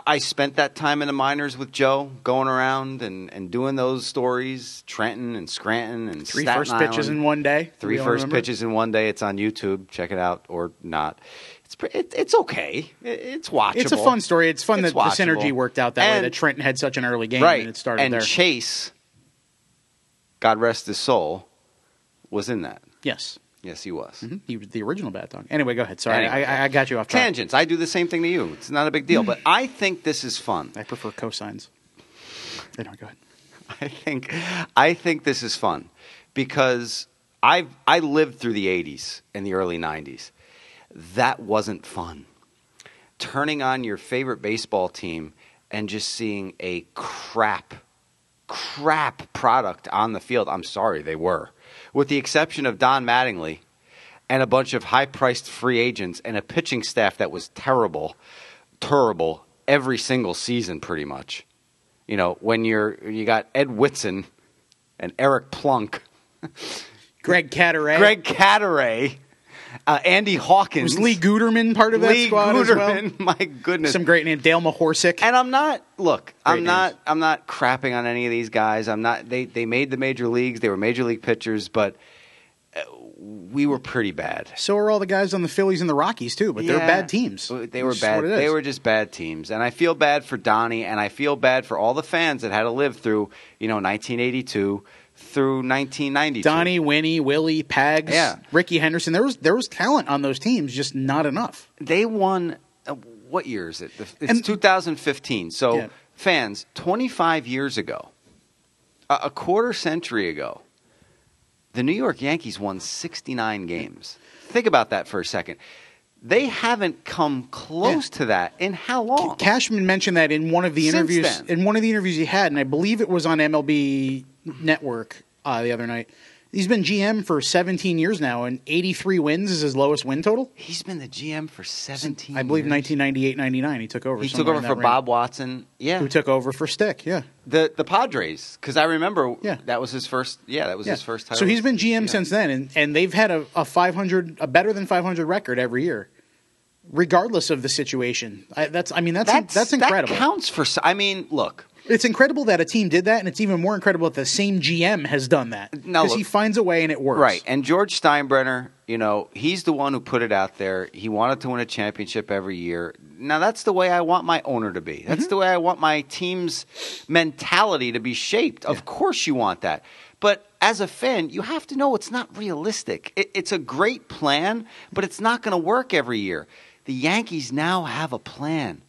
[0.05, 4.05] I- spent that time in the minors with Joe, going around and, and doing those
[4.05, 7.71] stories, Trenton and Scranton and Three Staten first pitches in one day.
[7.79, 8.35] Three first remember?
[8.35, 9.09] pitches in one day.
[9.09, 9.89] It's on YouTube.
[9.89, 11.19] Check it out or not.
[11.65, 12.91] It's it, it's okay.
[13.03, 13.75] It, it's watchable.
[13.77, 14.49] It's a fun story.
[14.49, 16.21] It's fun It's that the synergy worked out that way.
[16.21, 17.59] That Trenton had such an early game right.
[17.61, 18.21] and it started and there.
[18.21, 18.91] Chase,
[20.39, 21.47] God rest his soul,
[22.29, 22.81] was in that.
[23.03, 24.21] yes, Yes, he was.
[24.25, 24.41] Mhm.
[24.47, 25.47] he was the original bad dog.
[25.49, 25.99] Anyway, go ahead.
[25.99, 26.45] Sorry, Anyway.
[26.45, 27.23] I, I got you off track.
[27.23, 27.53] Tangents.
[27.53, 28.53] I do the same thing to you.
[28.53, 30.71] It's not a big deal, but I think this is fun.
[30.75, 31.67] I prefer cosines.
[32.77, 33.17] Anyway, go ahead.
[33.81, 34.33] I think
[34.77, 35.89] I think this is fun
[36.33, 37.07] because
[37.43, 40.31] I've I lived through the '80s and the early '90s.
[41.15, 42.25] That wasn't fun.
[43.19, 45.33] Turning on your favorite baseball team
[45.71, 47.73] and just seeing a crap,
[48.47, 50.47] crap product on the field.
[50.47, 51.49] I'm sorry, they were,
[51.97, 53.59] with the exception of Don Mattingly
[54.29, 58.15] and a bunch of high-priced free agents and a pitching staff that was terrible,
[58.79, 61.45] terrible every single season, pretty much
[62.07, 64.25] you know, when you're you got Ed Whitson
[64.99, 66.01] and Eric Plunk,
[67.21, 67.97] Greg Cadaret.
[67.97, 69.17] Greg Cadaret,
[69.85, 73.11] uh, Andy Hawkins, was Lee Guetterman part of that Lee squad as well?
[73.19, 73.91] My goodness.
[73.93, 75.19] Some great name, Dale Mohorcic.
[75.21, 76.99] and I'm not look, I'm Great not.
[77.05, 78.87] I'm not crapping on any of these guys.
[78.87, 81.95] I'm not they they made the major leagues, they were major league pitchers, but
[82.75, 82.81] uh,
[83.17, 84.51] we were pretty bad.
[84.55, 87.09] so are all the guys on the Phillies and the Rockies too, but they're bad
[87.09, 87.47] teams.
[87.47, 88.23] They were bad.
[88.23, 91.65] They were just bad teams, and I feel bad for Donnie, and I feel bad
[91.65, 94.83] for all the fans that had to live through, you know, 1982
[95.17, 96.43] through 1992.
[96.43, 98.37] Donnie, Winnie, Willie, Pags, Yeah.
[98.51, 99.11] Rickey Henderson.
[99.13, 101.69] There was there was talent on those teams, just not enough.
[101.81, 102.55] they won.
[102.85, 102.93] Uh,
[103.29, 103.91] what year is it?
[103.99, 105.51] It's And- 2015.
[105.51, 105.87] So, Yeah.
[106.15, 108.09] fans, 25 years ago,
[109.09, 110.61] a, a quarter century ago,
[111.73, 114.17] the New York Yankees won 69 games.
[114.47, 115.57] Think about that for a second.
[116.23, 119.35] They haven't come close to that in how long?
[119.35, 121.59] Cashman mentioned that in one of the Since interviews then.
[121.59, 124.25] in one of the interviews he had, and I believe it was on MLB
[124.61, 126.09] Network uh, the other night.
[126.53, 130.49] He's been GM for 17 years now, and 83 wins is his lowest win total.
[130.55, 132.71] He's been the GM for 17 I believe years.
[132.71, 133.81] 1998, 99.
[133.81, 134.23] He took over.
[134.23, 134.75] He took over for.
[134.75, 135.67] Bob Watson.
[135.77, 135.99] Yeah.
[135.99, 137.05] who took over for Stick.
[137.05, 139.57] Yeah, the the Padres cuz I remember Yeah.
[139.65, 140.93] that was his first yeah, that was yeah.
[140.93, 141.39] his first title.
[141.39, 142.07] So he's been GM Yeah.
[142.07, 145.83] since then, and, and they've had a, a 500, a better than 500 record every
[145.83, 146.09] year,
[146.91, 148.45] regardless of the situation.
[148.55, 150.13] I, that's, I mean, that's that's, incredible.
[150.13, 151.66] That counts for I mean, look.
[151.89, 154.59] It's incredible that a team did that, and it's even more incredible that the same
[154.59, 157.19] GM has done that because he finds a way and it works.
[157.19, 157.43] Right.
[157.47, 160.89] And George Steinbrenner, you know, he's the one who put it out there.
[160.93, 162.93] He wanted to win a championship every year.
[163.19, 165.03] Now, that's the way I want my owner to be.
[165.07, 165.29] That's Mm-hmm.
[165.29, 166.65] the way I want my team's
[167.07, 168.65] mentality to be shaped.
[168.65, 169.83] Of course, you want that.
[170.19, 173.13] But as a fan, you have to know it's not realistic.
[173.15, 176.47] It, it's a great plan, but it's not going to work every year.
[176.85, 178.81] The Yankees now have a plan.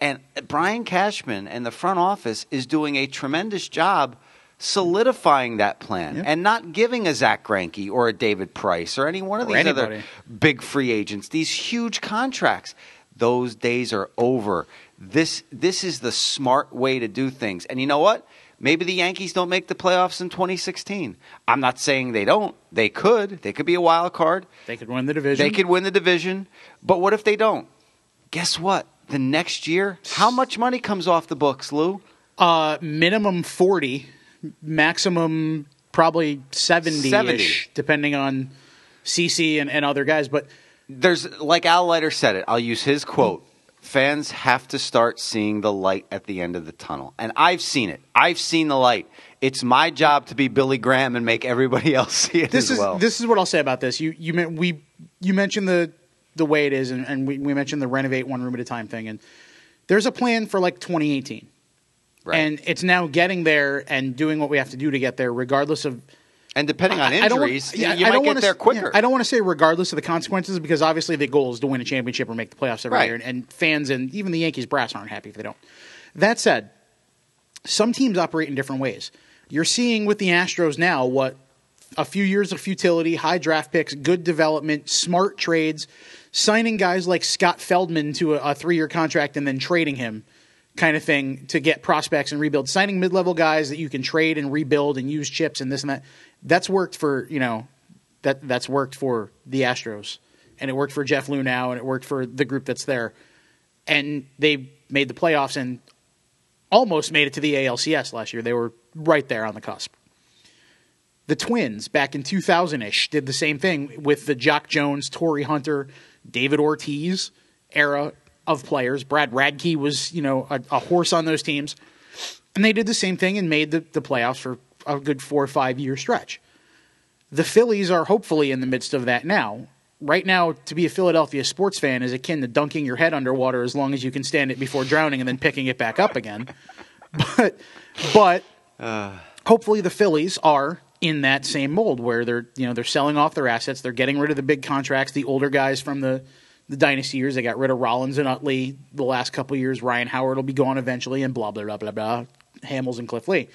[0.00, 4.16] And Brian Cashman and the front office is doing a tremendous job
[4.58, 6.22] solidifying that plan Yeah.
[6.26, 9.52] and not giving a Zack Greinke or a David Price or any one of Or
[9.52, 9.96] these anybody.
[9.96, 10.04] other
[10.38, 12.74] big free agents these huge contracts.
[13.16, 14.66] Those days are over.
[14.98, 17.64] This this is the smart way to do things.
[17.66, 18.26] And you know what?
[18.60, 21.16] Maybe the Yankees don't make the playoffs in 2016.
[21.46, 22.54] I'm not saying they don't.
[22.72, 23.40] They could.
[23.42, 24.46] They could be a wild card.
[24.66, 25.44] They could win the division.
[25.44, 26.46] They could win the division.
[26.82, 27.68] But what if they don't?
[28.30, 28.86] Guess what?
[29.08, 32.00] The next year, how much money comes off the books, Lou?
[32.38, 34.06] uh, minimum 40,
[34.60, 37.34] maximum probably 70 70.
[37.34, 38.50] ish, depending on
[39.04, 40.28] CC and, and other guys.
[40.28, 40.46] But
[40.88, 42.44] There's like Al Leiter said it.
[42.48, 43.46] I'll use his quote.
[43.80, 47.14] Fans have to start seeing the light at the end of the tunnel.
[47.18, 48.00] And I've seen it.
[48.14, 49.08] I've seen the light.
[49.40, 52.72] It's my job to be Billy Graham and make everybody else see it this as
[52.72, 52.98] is well.
[52.98, 54.00] this is what I'll say about this.
[54.00, 54.82] You you meant we
[55.20, 55.92] you mentioned the
[56.36, 58.64] the way it is, and, and we, we mentioned the renovate one room at a
[58.64, 59.18] time thing, and
[59.88, 61.46] there's a plan for like 2018,
[62.24, 62.36] right.
[62.36, 65.32] and it's now getting there and doing what we have to do to get there,
[65.32, 66.00] regardless of
[66.54, 68.90] and depending on I- I injuries, yeah, you I might don't get there s- quicker.
[68.92, 71.60] yeah, I don't want to say regardless of the consequences because obviously the goal is
[71.60, 73.04] to win a championship or make the playoffs every Right.
[73.06, 75.56] year, and, and fans and even the Yankees brass aren't happy if they don't.
[76.14, 76.70] That said,
[77.64, 79.10] some teams operate in different ways.
[79.50, 81.36] You're seeing with the Astros now what
[81.98, 85.86] a few years of futility, high draft picks, good development, smart trades,
[86.36, 90.22] signing guys like Scott Feldman to a, a three year contract and then trading him
[90.76, 92.68] kind of thing to get prospects and rebuild.
[92.68, 95.82] Signing mid level guys that you can trade and rebuild and use chips and this
[95.82, 96.04] and that.
[96.42, 97.66] That's worked for, you know,
[98.20, 100.18] that that's worked for the Astros.
[100.60, 103.14] And it worked for Jeff Luhnow and it worked for the group that's there.
[103.86, 105.80] and they made the playoffs and
[106.70, 108.42] almost made it to the ALCS last year.
[108.42, 109.92] They were right there on the cusp.
[111.28, 115.42] The Twins back in 2000 ish did the same thing with the Jacque Jones, Torii
[115.42, 115.88] Hunter,
[116.30, 117.30] David Ortiz
[117.70, 118.12] era
[118.46, 119.04] of players.
[119.04, 121.76] Brad Radke was, you know, a, a horse on those teams.
[122.54, 125.42] And they did the same thing and made the, the playoffs for a good four
[125.42, 126.40] or five year stretch.
[127.32, 129.66] The Phillies are hopefully in the midst of that now.
[130.00, 133.62] Right now, to be a Philadelphia sports fan is akin to dunking your head underwater
[133.62, 136.16] as long as you can stand it before drowning and then picking it back up
[136.16, 136.48] again.
[137.38, 137.58] But,
[138.12, 138.44] but
[138.78, 139.16] uh.
[139.46, 143.34] hopefully the Phillies are in that same mold where they're you know they're selling off
[143.34, 146.24] their assets, they're getting rid of the big contracts, the older guys from the
[146.68, 147.34] the dynasty years.
[147.34, 149.82] They got rid of Rollins and Utley the last couple years.
[149.82, 152.24] Ryan Howard will be gone eventually, and blah blah blah blah blah.
[152.64, 153.48] Hamels and Cliff Lee.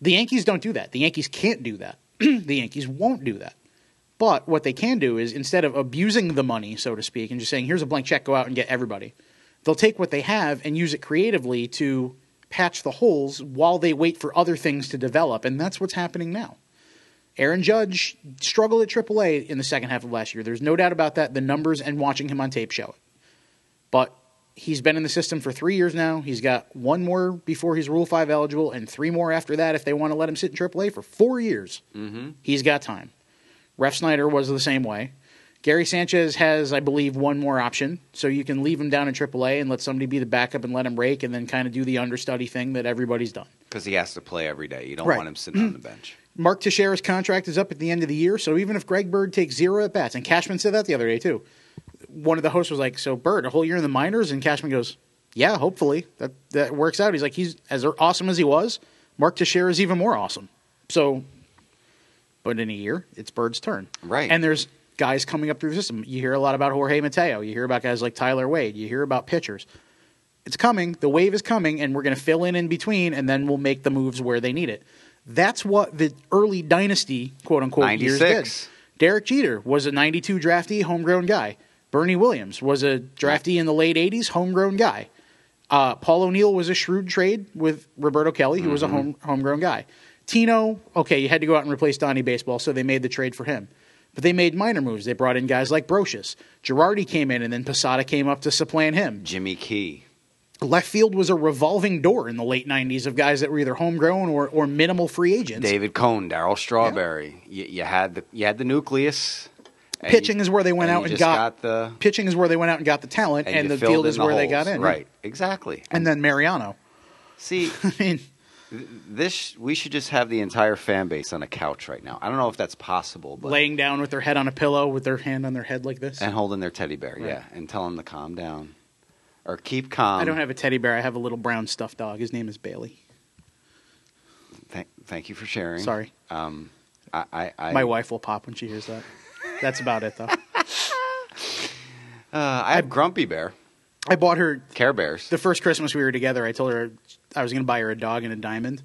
[0.00, 0.92] The Yankees don't do that.
[0.92, 1.98] The Yankees can't do that.
[2.18, 3.54] the Yankees won't do that.
[4.18, 7.40] But what they can do is instead of abusing the money, so to speak, and
[7.40, 9.14] just saying, here's a blank check, go out and get everybody,
[9.64, 12.14] they'll take what they have and use it creatively to
[12.54, 15.44] patch the holes while they wait for other things to develop.
[15.44, 16.56] And that's what's happening now.
[17.36, 20.44] Aaron Judge struggled at AAA in the second half of last year.
[20.44, 21.34] There's no doubt about that.
[21.34, 23.02] The numbers and watching him on tape show it.
[23.90, 24.14] But
[24.54, 26.20] he's been in the system for three years now.
[26.20, 29.84] He's got one more before he's Rule 5 eligible and three more after that if
[29.84, 31.82] they want to let him sit in AAA for four years.
[31.92, 32.30] Mm-hmm.
[32.40, 33.10] He's got time.
[33.80, 35.10] Refsnyder was the same way.
[35.64, 37.98] Gary Sanchez has, I believe, one more option.
[38.12, 40.74] So you can leave him down in AAA and let somebody be the backup and
[40.74, 43.46] let him rake and then kind of do the understudy thing that everybody's done.
[43.70, 44.86] Because he has to play every day.
[44.86, 45.16] You don't Right.
[45.16, 46.16] want him sitting on the bench.
[46.36, 49.10] Mark Teixeira's contract is up at the end of the year, so even if Greg
[49.10, 51.42] Bird takes zero at bats, and Cashman said that the other day too.
[52.08, 54.42] One of the hosts was like, "So Bird, a whole year in the minors," and
[54.42, 54.98] Cashman goes,
[55.32, 58.80] "Yeah, hopefully that that works out." He's like, "He's as awesome as he was.
[59.16, 60.50] Mark Teixeira is even more awesome."
[60.90, 61.24] So,
[62.42, 64.30] but in a year, it's Bird's turn, Right.
[64.30, 66.04] And there's guys coming up through the system.
[66.06, 67.40] You hear a lot about Jorge Mateo.
[67.40, 68.76] You hear about guys like Tyler Wade.
[68.76, 69.66] You hear about pitchers.
[70.46, 70.92] It's coming.
[71.00, 73.58] The wave is coming, and we're going to fill in in between, and then we'll
[73.58, 74.82] make the moves where they need it.
[75.26, 78.28] That's what the early dynasty, quote unquote, years did.
[78.98, 81.56] Derek Jeter was a 92 draftee, homegrown guy.
[81.90, 85.08] Bernie Williams was a draftee in the late 80s, homegrown guy.
[85.70, 89.60] Uh, Paul O'Neill was a shrewd trade with Roberto Kelly, who was a home, homegrown
[89.60, 89.86] guy.
[90.26, 93.08] Tino, okay, you had to go out and replace Donnie Baseball, so they made the
[93.08, 93.68] trade for him.
[94.14, 95.04] But they made minor moves.
[95.04, 96.36] They brought in guys like Brosius.
[96.62, 99.22] Girardi came in, and then Posada came up to supplant him.
[99.24, 100.04] Jimmy Key.
[100.60, 103.74] Left field was a revolving door in the late 90s of guys that were either
[103.74, 105.68] homegrown or, or minimal free agents.
[105.68, 107.42] David Cone, Darryl Strawberry.
[107.46, 109.48] You, you had the you had the nucleus.
[110.00, 112.46] Pitching you- is where they went and out and just got, the pitching is where
[112.46, 114.46] they went out and got the talent, and, you the field is the where they
[114.46, 114.80] got in.
[114.80, 115.82] Right, exactly.
[115.90, 116.76] And then Mariano.
[117.36, 118.20] See, I mean,
[119.08, 122.18] this we should just have the entire fan base on a couch right now.
[122.22, 124.86] I don't know if that's possible, but laying down with their head on a pillow
[124.88, 126.20] with their hand on their head like this.
[126.22, 127.26] and holding their teddy bear, Right.
[127.28, 128.74] yeah, and tell them to calm down
[129.44, 130.20] or keep calm.
[130.20, 130.96] I don't have a teddy bear.
[130.96, 132.18] I have a little brown stuffed dog.
[132.20, 132.98] His name is Bailey.
[134.68, 135.82] Thank, thank you for sharing.
[135.82, 136.12] Sorry.
[136.30, 136.70] Um,
[137.12, 139.02] I, I, I My wife will pop when she hears that.
[139.60, 140.28] That's about it, though.
[142.32, 143.52] Uh, I have Grumpy Bear,
[144.08, 145.28] I bought her Care Bears.
[145.28, 146.44] the first Christmas we were together.
[146.44, 146.90] I told her
[147.36, 148.82] I was going to buy her a dog and a diamond.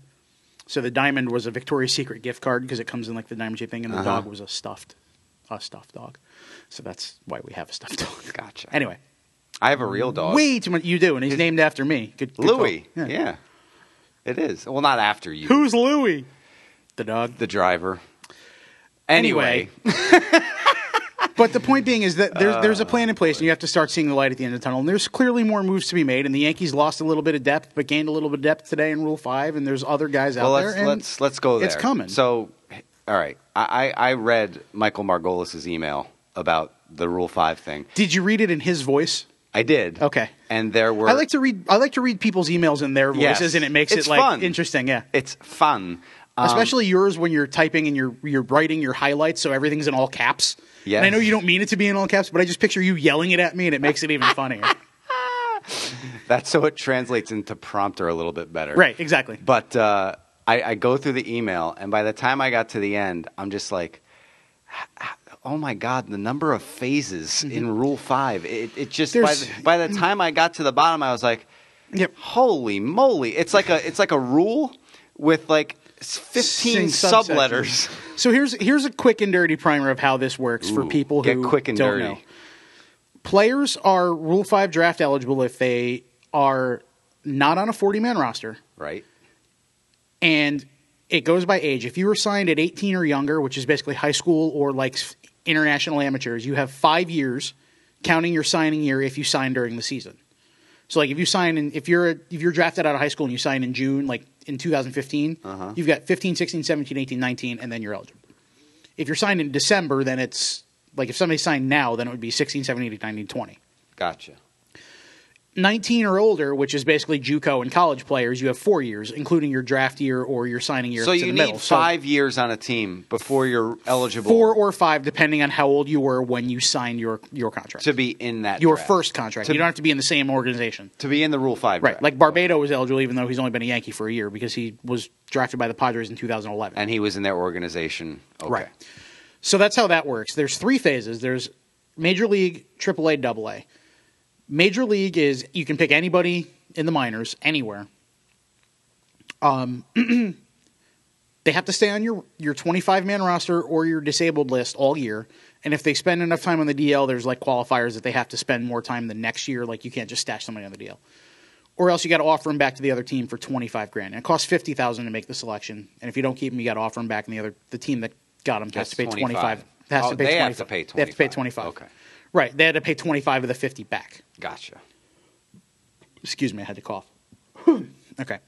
[0.68, 3.36] So the diamond was a Victoria's Secret gift card because it comes in like the
[3.36, 4.18] diamond shaped thing, and the Uh-huh.
[4.22, 4.96] dog was a stuffed,
[5.50, 6.18] a stuffed dog.
[6.70, 8.34] So that's why we have a stuffed dog.
[8.34, 8.68] Gotcha.
[8.74, 8.98] Anyway,
[9.62, 10.36] I have a real dog.
[10.36, 10.84] way too much.
[10.84, 12.14] You do, and he's His- named after me.
[12.18, 12.86] Good, good Louis.
[12.96, 13.08] call.
[13.08, 13.36] Yeah.
[14.26, 14.66] it is.
[14.68, 15.48] Well, not after you.
[15.48, 16.26] Who's Louis?
[16.98, 17.38] The dog.
[17.38, 18.00] the driver?
[19.08, 19.70] Anyway,
[21.40, 23.50] But the point being is that there's Uh, there's a plan in place, and you
[23.50, 24.82] have to start seeing the light at the end of the tunnel.
[24.82, 26.26] And there's clearly more moves to be made.
[26.26, 28.44] And the Yankees lost a little bit of depth, but gained a little bit of
[28.44, 29.56] depth today in Rule Five.
[29.56, 30.66] And there's other guys out well, there.
[30.68, 31.66] let's and let's let's go there.
[31.68, 32.10] It's coming.
[32.10, 32.50] So,
[33.08, 37.86] all right, I I read Michael Margolis's email about the Rule Five thing.
[37.96, 39.26] Did you read it in his voice?
[39.54, 40.00] I did.
[40.02, 40.30] Okay.
[40.50, 41.10] And there were.
[41.10, 41.64] I like to read.
[41.70, 43.40] I like to read people's emails in their Yes.
[43.40, 44.42] voices, and it makes It's it like fun.
[44.42, 44.88] interesting.
[44.90, 46.02] Yeah, It's fun.
[46.38, 49.94] Um, especially yours when you're typing and you're you're writing your highlights, so everything's in
[49.94, 50.56] all caps.
[50.86, 51.00] Yes.
[51.00, 52.60] And I know you don't mean it to be in all caps, but I just
[52.60, 54.64] picture you yelling it at me, and it makes it even funnier.
[56.28, 58.74] That's so it translates into prompter a little bit better.
[58.76, 59.00] right?
[59.00, 59.38] Exactly.
[59.44, 60.16] But uh,
[60.48, 63.28] I, I go through the email, and by the time I got to the end,
[63.38, 64.02] I'm just like,
[65.44, 68.46] oh my god, the number of phases in Rule Five.
[68.46, 71.24] It, it just by the, by the time I got to the bottom, I was
[71.24, 71.48] like,
[71.92, 72.16] Yep.
[72.18, 73.36] holy moly!
[73.36, 74.72] It's like a it's like a rule
[75.18, 77.90] with like fifteen subletters.
[78.18, 81.22] So here's here's a quick and dirty primer of how this works for Ooh, people
[81.22, 82.04] get who quick and don't dirty.
[82.16, 82.18] know.
[83.24, 86.82] Players are Rule Five draft eligible if they are
[87.26, 89.04] not on a 40 man roster, Right.
[90.22, 90.66] and
[91.10, 91.86] it goes by age.
[91.86, 94.94] If you were signed at 18 or younger, which is basically high school or like
[94.96, 97.54] s- international amateurs, you have five years,
[98.04, 100.18] counting your signing year if you sign during the season.
[100.88, 103.26] So like if you sign in, if you're if you're drafted out of high school
[103.26, 105.74] and you sign in June, like in 2015, Uh-huh.
[105.76, 108.20] you've got 15, 16, 17, 18, 19, and then you're eligible.
[108.98, 110.64] If you're signed in December, then it's
[110.98, 113.58] like if somebody signed now, then it would be 16, 17, 18, 19, 20.
[113.96, 114.34] Gotcha.
[115.62, 119.52] 19 or older, which is basically JUCO and college players, you have four years, including
[119.52, 121.06] your draft year or your signing year.
[121.06, 121.60] So you need the middle.
[121.60, 125.68] So five years on a team before you're eligible four or five, depending on how
[125.68, 127.84] old you were when you signed your your contract.
[127.86, 128.88] to be in that your draft.
[128.88, 129.48] first contract.
[129.48, 130.92] To- you don't have to be in the same organization.
[131.00, 131.84] to be in the Rule Five.
[131.84, 132.00] Right.
[132.00, 132.04] draft.
[132.04, 134.54] Like Barbato was eligible even though he's only been a Yankee for a year because
[134.54, 136.78] he was drafted by the Padres in 2011.
[136.78, 138.20] and he was in their organization.
[138.42, 138.52] Okay.
[138.52, 138.68] Right.
[139.42, 140.36] So that's how that works.
[140.36, 141.22] There's three phases.
[141.22, 141.50] There's
[141.96, 143.64] Major League, AAA, AA.
[144.50, 147.88] Major League is you can pick anybody in the minors anywhere.
[149.42, 149.86] Um,
[151.44, 154.98] they have to stay on your your 25 man roster or your disabled list all
[154.98, 155.28] year.
[155.64, 158.30] And if they spend enough time on the DL, there's like qualifiers that they have
[158.30, 159.66] to spend more time the next year.
[159.66, 160.98] Like you can't just stash somebody on the DL,
[161.78, 164.14] or else you got to offer them back to the other team for 25 grand.
[164.14, 165.88] And it costs 50,000 to make the selection.
[166.02, 167.56] And if you don't keep them, you got to offer them back, and the other
[167.70, 168.14] the team that
[168.46, 169.20] got them has to pay 25.
[169.20, 169.64] 25.
[169.90, 170.48] Has Oh, to pay they 25.
[170.48, 170.96] have to pay 25.
[170.96, 171.64] They have to pay 25.
[171.64, 171.84] 25.
[171.84, 171.94] Okay.
[172.32, 172.56] Right.
[172.56, 174.22] They had to pay 25 of the 50 back.
[174.40, 174.80] Gotcha.
[176.24, 177.06] Excuse me, I had to cough.
[177.68, 178.40] okay.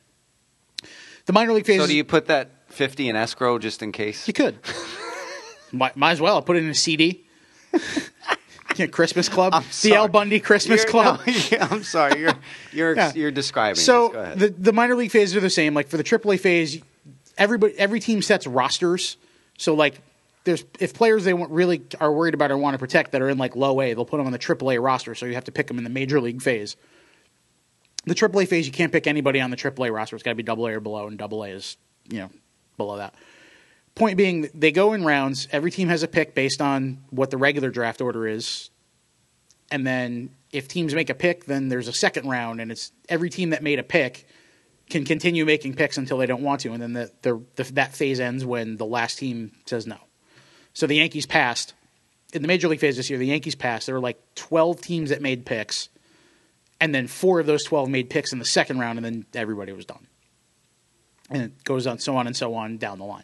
[1.25, 1.79] The minor league phase.
[1.79, 4.27] So do you put that fifty in escrow just in case?
[4.27, 4.57] You could.
[5.71, 6.35] might, might as well.
[6.35, 7.25] I'll put it in a CD.
[8.75, 9.53] yeah, Christmas Club.
[9.53, 9.95] I'm the sorry.
[9.95, 11.21] Al Bundy Christmas You're- Club.
[11.25, 12.19] no, yeah, I'm sorry.
[12.19, 12.33] You're
[12.73, 13.11] you're Yeah.
[13.15, 13.75] you're describing.
[13.75, 14.13] So this.
[14.13, 14.39] Go ahead.
[14.39, 15.73] the the minor league phases are the same.
[15.73, 16.81] Like for the AAA phase,
[17.37, 19.17] everybody every team sets rosters.
[19.57, 20.01] So like
[20.43, 23.29] there's if players they want, really are worried about or want to protect that are
[23.29, 25.15] in like low A, they'll put them on the AAA roster.
[25.15, 26.75] So you have to pick them in the major league phase.
[28.05, 30.15] The AAA phase, you can't pick anybody on the AAA roster.
[30.15, 31.77] It's got to be double A or below, and double A is
[32.09, 32.29] you know
[32.77, 33.13] below that.
[33.93, 35.47] Point being, they go in rounds.
[35.51, 38.71] Every team has a pick based on what the regular draft order is,
[39.69, 43.29] and then if teams make a pick, then there's a second round, and it's every
[43.29, 44.25] team that made a pick
[44.89, 47.93] can continue making picks until they don't want to, and then the, the, the, that
[47.93, 49.97] phase ends when the last team says no.
[50.73, 51.73] So the Yankees passed
[52.33, 53.19] in the major league phase this year.
[53.19, 53.85] The Yankees passed.
[53.87, 55.89] There were like 12 teams that made picks,
[56.79, 59.73] and then four of those 12 made picks in the second round, and then everybody
[59.73, 60.07] was done.
[61.29, 63.23] And it goes on, so on and so on down the line.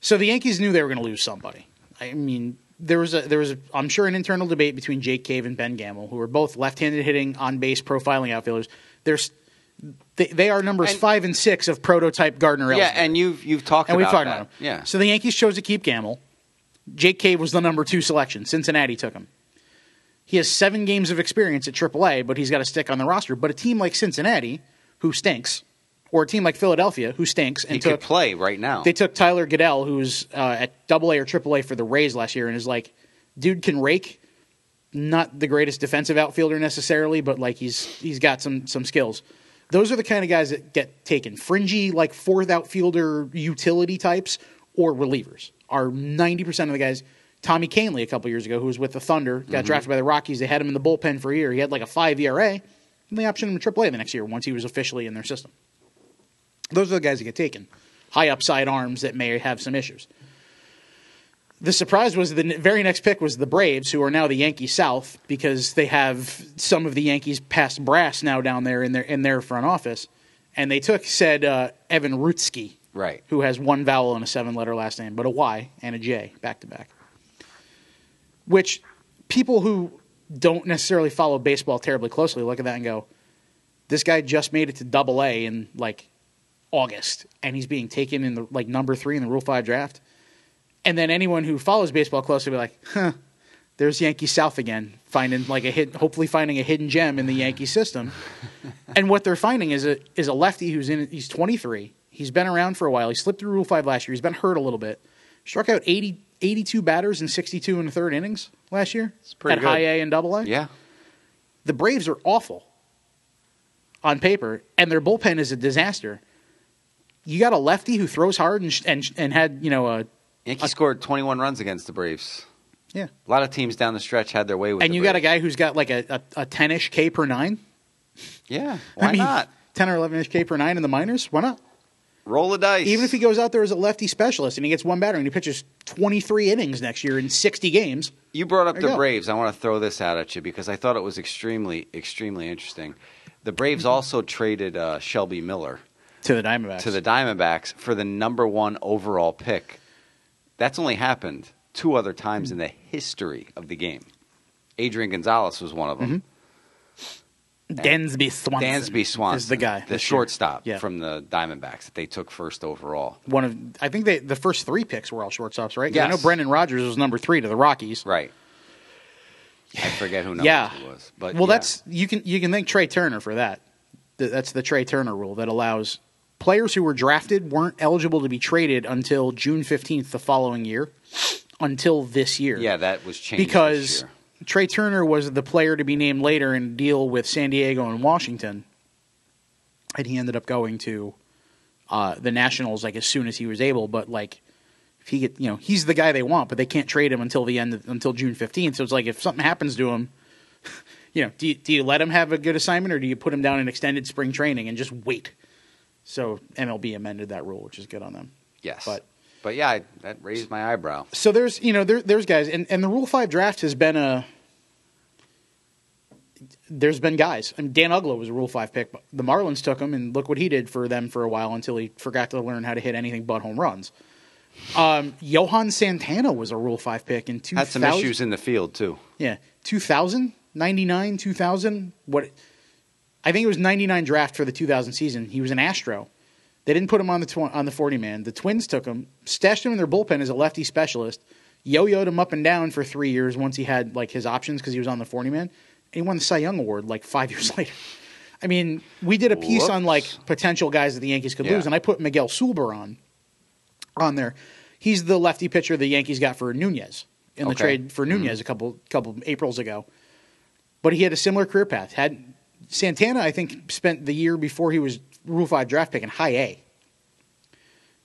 [0.00, 1.66] So the Yankees knew they were going to lose somebody.
[2.00, 5.24] I mean, there was a there was a, I'm sure an internal debate between Jake
[5.24, 8.68] Cave and Ben Gamel, who are both left-handed hitting on base profiling outfielders.
[9.02, 9.32] There's
[10.14, 12.96] they, they are numbers And- five and six of prototype Gardner yeah, Ellsbury.
[12.96, 14.36] and you've you've talked and we've about talked that.
[14.42, 14.64] about him.
[14.64, 14.84] Yeah.
[14.84, 16.20] So the Yankees chose to keep Gamel.
[16.94, 18.44] Jake Cave was the number two selection.
[18.44, 19.28] Cincinnati took him.
[20.24, 23.06] He has seven games of experience at AAA, but he's got to stick on the
[23.06, 23.34] roster.
[23.34, 24.60] But a team like Cincinnati,
[24.98, 25.62] who stinks,
[26.10, 28.82] or a team like Philadelphia, who stinks, and he took could play right now.
[28.82, 32.14] they took Tyler Goeddel, who's uh, at Double A or Triple A for the Rays
[32.14, 32.92] last year, and is like,
[33.38, 34.20] dude can rake.
[34.92, 39.22] Not the greatest defensive outfielder necessarily, but like he's he's got some some skills.
[39.70, 41.36] Those are the kind of guys that get taken.
[41.36, 44.38] Fringy, like fourth outfielder utility types
[44.74, 47.02] or relievers are ninety percent of the guys.
[47.40, 50.02] Tommy Kahnle a couple years ago, who was with the Thunder, got drafted by the
[50.02, 50.40] Rockies.
[50.40, 51.52] They had him in the bullpen for a year.
[51.52, 52.62] He had like a five ERA, and
[53.10, 55.52] they optioned him to AAA the next year once he was officially in their system.
[56.70, 57.68] Those are the guys that get taken.
[58.10, 60.08] High upside arms that may have some issues.
[61.60, 64.68] The surprise was the very next pick was the Braves, who are now the Yankee
[64.68, 69.02] South because they have some of the Yankees past brass now down there in their
[69.02, 70.06] in their front office,
[70.56, 73.22] and they took said uh, Evan Rutckyj, Right.
[73.28, 75.98] who has one vowel and a seven letter last name, but a Y and a
[76.00, 76.90] J back to back.
[78.44, 78.82] Which
[79.28, 79.92] people who
[80.36, 83.06] don't necessarily follow baseball terribly closely look at that and go,
[83.86, 86.08] this guy just made it to double A in like
[86.72, 90.00] August, and he's being taken in the like number three in the Rule Five draft.
[90.84, 93.12] And then anyone who follows baseball closely will be like, huh,
[93.76, 97.32] there's Yankee South again, finding like a hit, hopefully finding a hidden gem in the
[97.32, 98.10] Yankee system.
[98.96, 101.94] and what they're finding is a is a lefty who's in he's 23.
[102.18, 103.08] He's been around for a while.
[103.10, 104.12] He slipped through Rule 5 last year.
[104.12, 105.00] He's been hurt a little bit.
[105.44, 109.60] Struck out 80, 82 batters in 62 in the third innings last year It's pretty
[109.60, 109.64] good.
[109.64, 109.72] at good.
[109.78, 110.42] high A and double A.
[110.42, 110.66] yeah.
[111.64, 112.66] The Braves are awful
[114.02, 116.20] on paper, and their bullpen is a disaster.
[117.24, 120.04] You got a lefty who throws hard and and, and had you know a
[120.44, 122.46] Yankees scored 21 runs against the Braves.
[122.94, 124.82] yeah, A lot of teams down the stretch had their way with.
[124.82, 126.04] and you got a guy who's got like a
[126.36, 127.58] a, a 10ish K per nine.
[128.48, 128.78] Yeah.
[128.96, 129.48] Why I mean, not?
[129.74, 131.26] ten or eleven ish K per nine in the minors?
[131.30, 131.60] Why not?
[132.28, 132.86] Roll the dice.
[132.86, 135.16] Even if he goes out there as a lefty specialist and he gets one batter
[135.18, 138.90] and he pitches twenty three innings next year in sixty games, You brought up There
[138.90, 138.96] the.
[138.96, 139.28] Braves.
[139.28, 142.48] I want to throw this out at you because I thought it was extremely, extremely
[142.48, 142.94] interesting.
[143.44, 143.90] The Braves Mm-hmm.
[143.92, 145.80] also traded uh, Shelby Miller
[146.22, 146.82] to the Diamondbacks.
[146.82, 149.80] to the Diamondbacks for the number one overall pick.
[150.58, 154.02] That's only happened two other times in the history of the game.
[154.76, 156.22] Adrian Gonzalez was one of them.
[157.70, 158.70] Dansby Swanson.
[158.70, 160.78] Dansby Swanson is the guy, the shortstop Yeah.
[160.78, 163.18] from the Diamondbacks that they took first overall.
[163.26, 163.56] one of.
[163.82, 165.92] I think they the first three picks were all shortstops, right?
[165.92, 168.06] 'Cause I know Brendan Rodgers was number three to the Rockies.
[168.06, 168.30] Right.
[169.76, 170.70] I forget who number yeah.
[170.78, 171.54] two was, but well, yeah.
[171.54, 173.60] that's you can you can thank Trea Turner for that.
[174.16, 175.98] That's the Trea Turner rule that allows
[176.38, 180.90] players who were drafted weren't eligible to be traded until June fifteenth the following year,
[181.60, 182.56] until this year.
[182.58, 184.10] yeah that was changed this because year.
[184.44, 187.88] Trea Turner was the player to be named later in a deal with San Diego
[187.88, 188.64] and Washington,
[189.96, 191.14] and he ended up going to
[191.90, 193.88] uh, the Nationals like as soon as he was able.
[193.88, 194.40] But like,
[195.00, 197.20] if he get you know he's the guy they want, but they can't trade him
[197.20, 198.76] until the end of, until June fifteenth.
[198.76, 200.10] So it's like if something happens to him,
[201.12, 203.16] you know, do you, do you let him have a good assignment or do you
[203.16, 205.32] put him down in extended spring training and just wait?
[206.04, 208.30] So MLB amended that rule, which is good on them.
[208.62, 209.04] Yes, but-
[209.42, 211.06] but yeah, I, that raised my eyebrow.
[211.12, 213.96] so there's you know there, there's guys and, and the rule five draft has been
[213.96, 214.24] a
[216.70, 217.52] there's been guys.
[217.58, 220.14] I mean, dan uggla was a rule five pick but the marlins took him and
[220.14, 222.74] look what he did for them for a while until he forgot to learn how
[222.74, 223.92] to hit anything but home runs.
[224.76, 228.36] Um, johan santana was a rule five pick in 2000 Had some issues in the
[228.36, 228.98] field too.
[229.18, 229.36] yeah.
[229.64, 232.30] 2000 99 2000 what
[233.22, 235.26] i think it was 99 draft for the 2000 season.
[235.28, 236.08] He was an astro
[236.68, 238.24] they didn't put him on the tw- on the 40 man.
[238.24, 241.24] The Twins took him, stashed him in their bullpen as a lefty specialist,
[241.64, 244.74] yo-yoed him up and down for three years once he had like his options because
[244.74, 245.50] he was on the 40 man, and
[245.92, 247.72] he won the Cy Young award like five years later.
[248.42, 251.52] I mean, we did a piece on like potential guys that the Yankees could Yeah.
[251.52, 252.98] lose, and I put Miguel Sulbaran on
[253.96, 254.34] on there.
[254.78, 257.06] He's the lefty pitcher the Yankees got for Nunez
[257.38, 257.62] in the Okay.
[257.62, 258.40] trade for Nunez mm-hmm.
[258.42, 259.86] a couple couple Aprils ago.
[260.82, 261.94] But he had a similar career path.
[261.94, 262.22] Had
[262.66, 266.36] Santana, I think, spent the year before he was Rule Five draft pick in High
[266.36, 266.62] A.